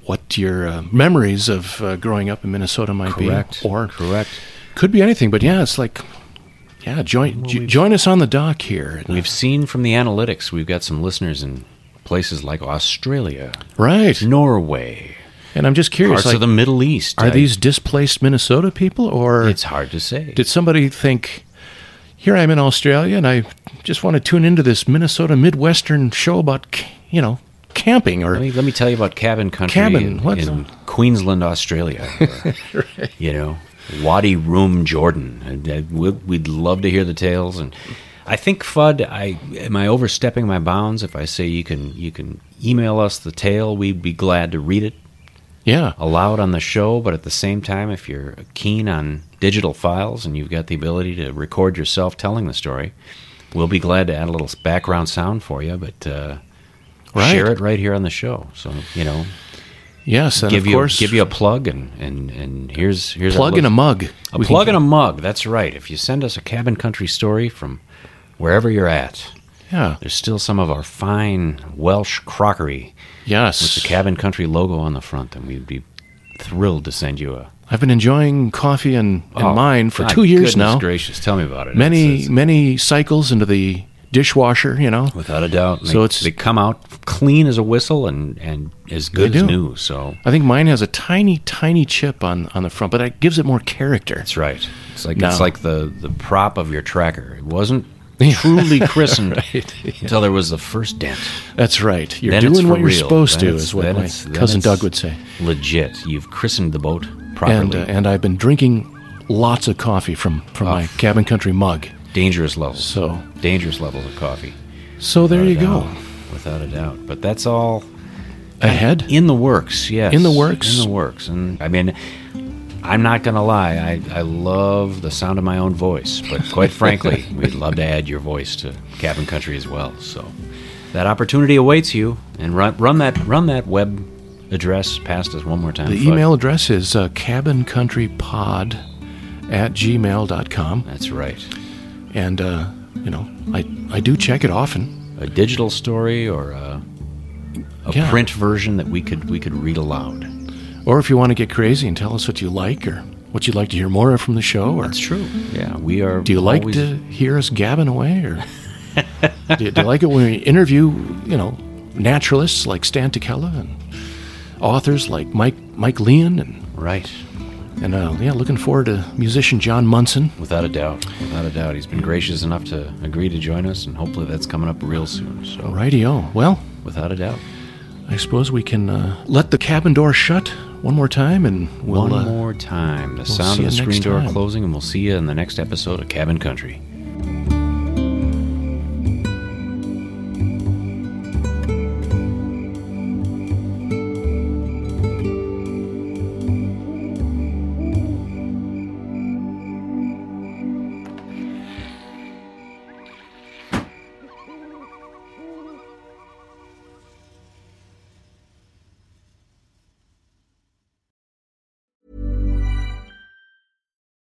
[0.10, 3.62] what your uh, memories of uh, growing up in Minnesota might Correct.
[3.62, 4.30] be, or Correct.
[4.74, 5.30] could be anything.
[5.30, 6.02] But yeah, it's like
[6.86, 9.04] yeah, join jo- join us on the dock here.
[9.08, 11.64] We've seen from the analytics, we've got some listeners in
[12.06, 15.16] places like Australia, right, Norway,
[15.54, 16.16] and I'm just curious.
[16.24, 17.20] parts Like, of the Middle East.
[17.22, 20.34] are I- these displaced Minnesota people, or It's hard to say.
[20.34, 21.46] did somebody think?
[22.18, 23.44] Here I am in Australia, and I
[23.84, 26.66] just want to tune into this Minnesota Midwestern show about,
[27.12, 27.38] you know,
[27.74, 31.44] camping or Let me let me tell you about cabin country Cabin, in, in Queensland,
[31.44, 32.08] Australia.
[32.74, 32.86] or,
[33.18, 33.58] You know,
[34.02, 35.64] Wadi Rum, Jordan.
[35.70, 37.58] Uh, we'd, we'd love to hear the tales.
[37.60, 37.76] And
[38.26, 39.08] I think Fudd.
[39.10, 43.20] I am I overstepping my bounds if I say you can you can email us
[43.20, 43.76] the tale.
[43.78, 44.94] We'd be glad to read it
[45.64, 45.94] Yeah.
[45.98, 47.00] aloud on the show.
[47.00, 50.76] But at the same time, if you're keen on digital files and you've got the
[50.76, 52.94] ability to record yourself telling the story,
[53.56, 55.78] we'll be glad to add a little background sound for you.
[55.78, 56.38] But uh,
[57.16, 57.32] Right.
[57.32, 58.48] share it right here on the show.
[58.54, 59.26] So you know,
[60.06, 63.36] Yes, and give of you course, give you a plug and and and here's here's
[63.36, 64.06] a plug in a mug.
[64.34, 65.22] a We plug and a mug.
[65.22, 65.74] That's right.
[65.76, 67.80] If you send us a cabin country story from
[68.38, 69.28] wherever you're at,
[69.72, 69.98] Yeah.
[70.00, 72.94] there's still some of our fine Welsh crockery
[73.26, 73.62] Yes.
[73.62, 75.84] with the cabin country logo on the front, and we'd be
[76.40, 77.50] thrilled to send you a.
[77.70, 80.80] I've been enjoying coffee and, and Oh, mine for two years now.
[80.80, 81.76] Gracious, tell me about it.
[81.76, 84.78] Many It's- it's- many cycles into the dishwasher.
[84.80, 85.10] You know.
[85.16, 85.86] without a doubt.
[85.86, 89.44] So They- it's- they come out clean as a whistle and and as good as
[89.44, 89.76] new.
[89.76, 93.20] So I think mine has a tiny tiny chip on on the front, but that
[93.20, 94.16] gives it more character.
[94.16, 94.68] that's right.
[94.94, 95.28] It's like No.
[95.30, 97.36] it's like the the prop of your tracker.
[97.38, 97.86] It wasn't
[98.42, 99.74] truly christened Right.
[100.02, 101.18] until there was the first dent.
[101.56, 102.22] That's right.
[102.22, 102.98] You're Then doing what you're real.
[103.00, 105.14] supposed Then to, is what my cousin Doug would say.
[105.40, 107.60] Legit, you've christened the boat properly.
[107.62, 108.94] And uh, and I've been drinking
[109.30, 110.72] lots of coffee from from Oh.
[110.72, 111.88] my cabin country mug.
[112.14, 112.84] Dangerous levels.
[112.84, 114.54] So dangerous levels of coffee.
[115.00, 115.82] so there you go.
[115.82, 115.98] doubt.
[116.34, 117.06] Without a doubt.
[117.08, 117.84] But that's all
[118.62, 119.06] Ahead.
[119.10, 119.90] in the works.
[119.90, 120.78] Yes, In the works?
[120.78, 121.28] In the works.
[121.28, 121.94] And I mean,
[122.84, 123.76] I'm not gonna lie.
[123.78, 126.22] I I love the sound of my own voice.
[126.30, 129.96] But quite frankly, we'd love to add your voice to Cabin Country as well.
[130.00, 130.26] So
[130.94, 132.18] that opportunity awaits you.
[132.38, 134.06] And run run that run that web
[134.52, 135.90] address past us one more time.
[135.92, 138.76] The email address is uh, cabincountrypod
[139.52, 140.84] at gmail.com.
[140.88, 141.46] That's right.
[142.14, 142.68] And, uh,
[143.04, 144.96] you know, I, I do check it often.
[145.22, 146.82] a digital story or a,
[147.86, 148.10] a Yeah.
[148.10, 150.26] print version that we could we could read aloud.
[150.86, 153.46] Or if you want to get crazy and tell us what you like or what
[153.46, 154.76] you'd like to hear more of from the show.
[154.76, 155.26] Or That's true.
[155.54, 156.22] Yeah, we are.
[156.22, 158.24] do you like always- to hear us gabbing away?
[158.24, 158.44] Or
[159.58, 160.90] do, you, do you like it when we interview,
[161.26, 161.58] you know,
[161.96, 163.70] naturalists like Stan Tekiela and
[164.62, 167.12] authors like Mike Mike Leon and Right,
[167.82, 170.32] and uh, yeah, looking forward to musician John Munson.
[170.40, 173.86] without a doubt, without a doubt, he's been gracious enough to agree to join us,
[173.86, 175.46] and hopefully that's coming up real soon.
[175.46, 176.34] So, Rightio.
[176.34, 177.40] Well, without a doubt,
[178.10, 180.50] I suppose we can uh, let the cabin door shut
[180.82, 184.02] one more time, and we'll one uh, more time, the we'll sound of the screen
[184.02, 184.32] door time.
[184.32, 186.82] closing, and we'll see you in the next episode of Cabin Country.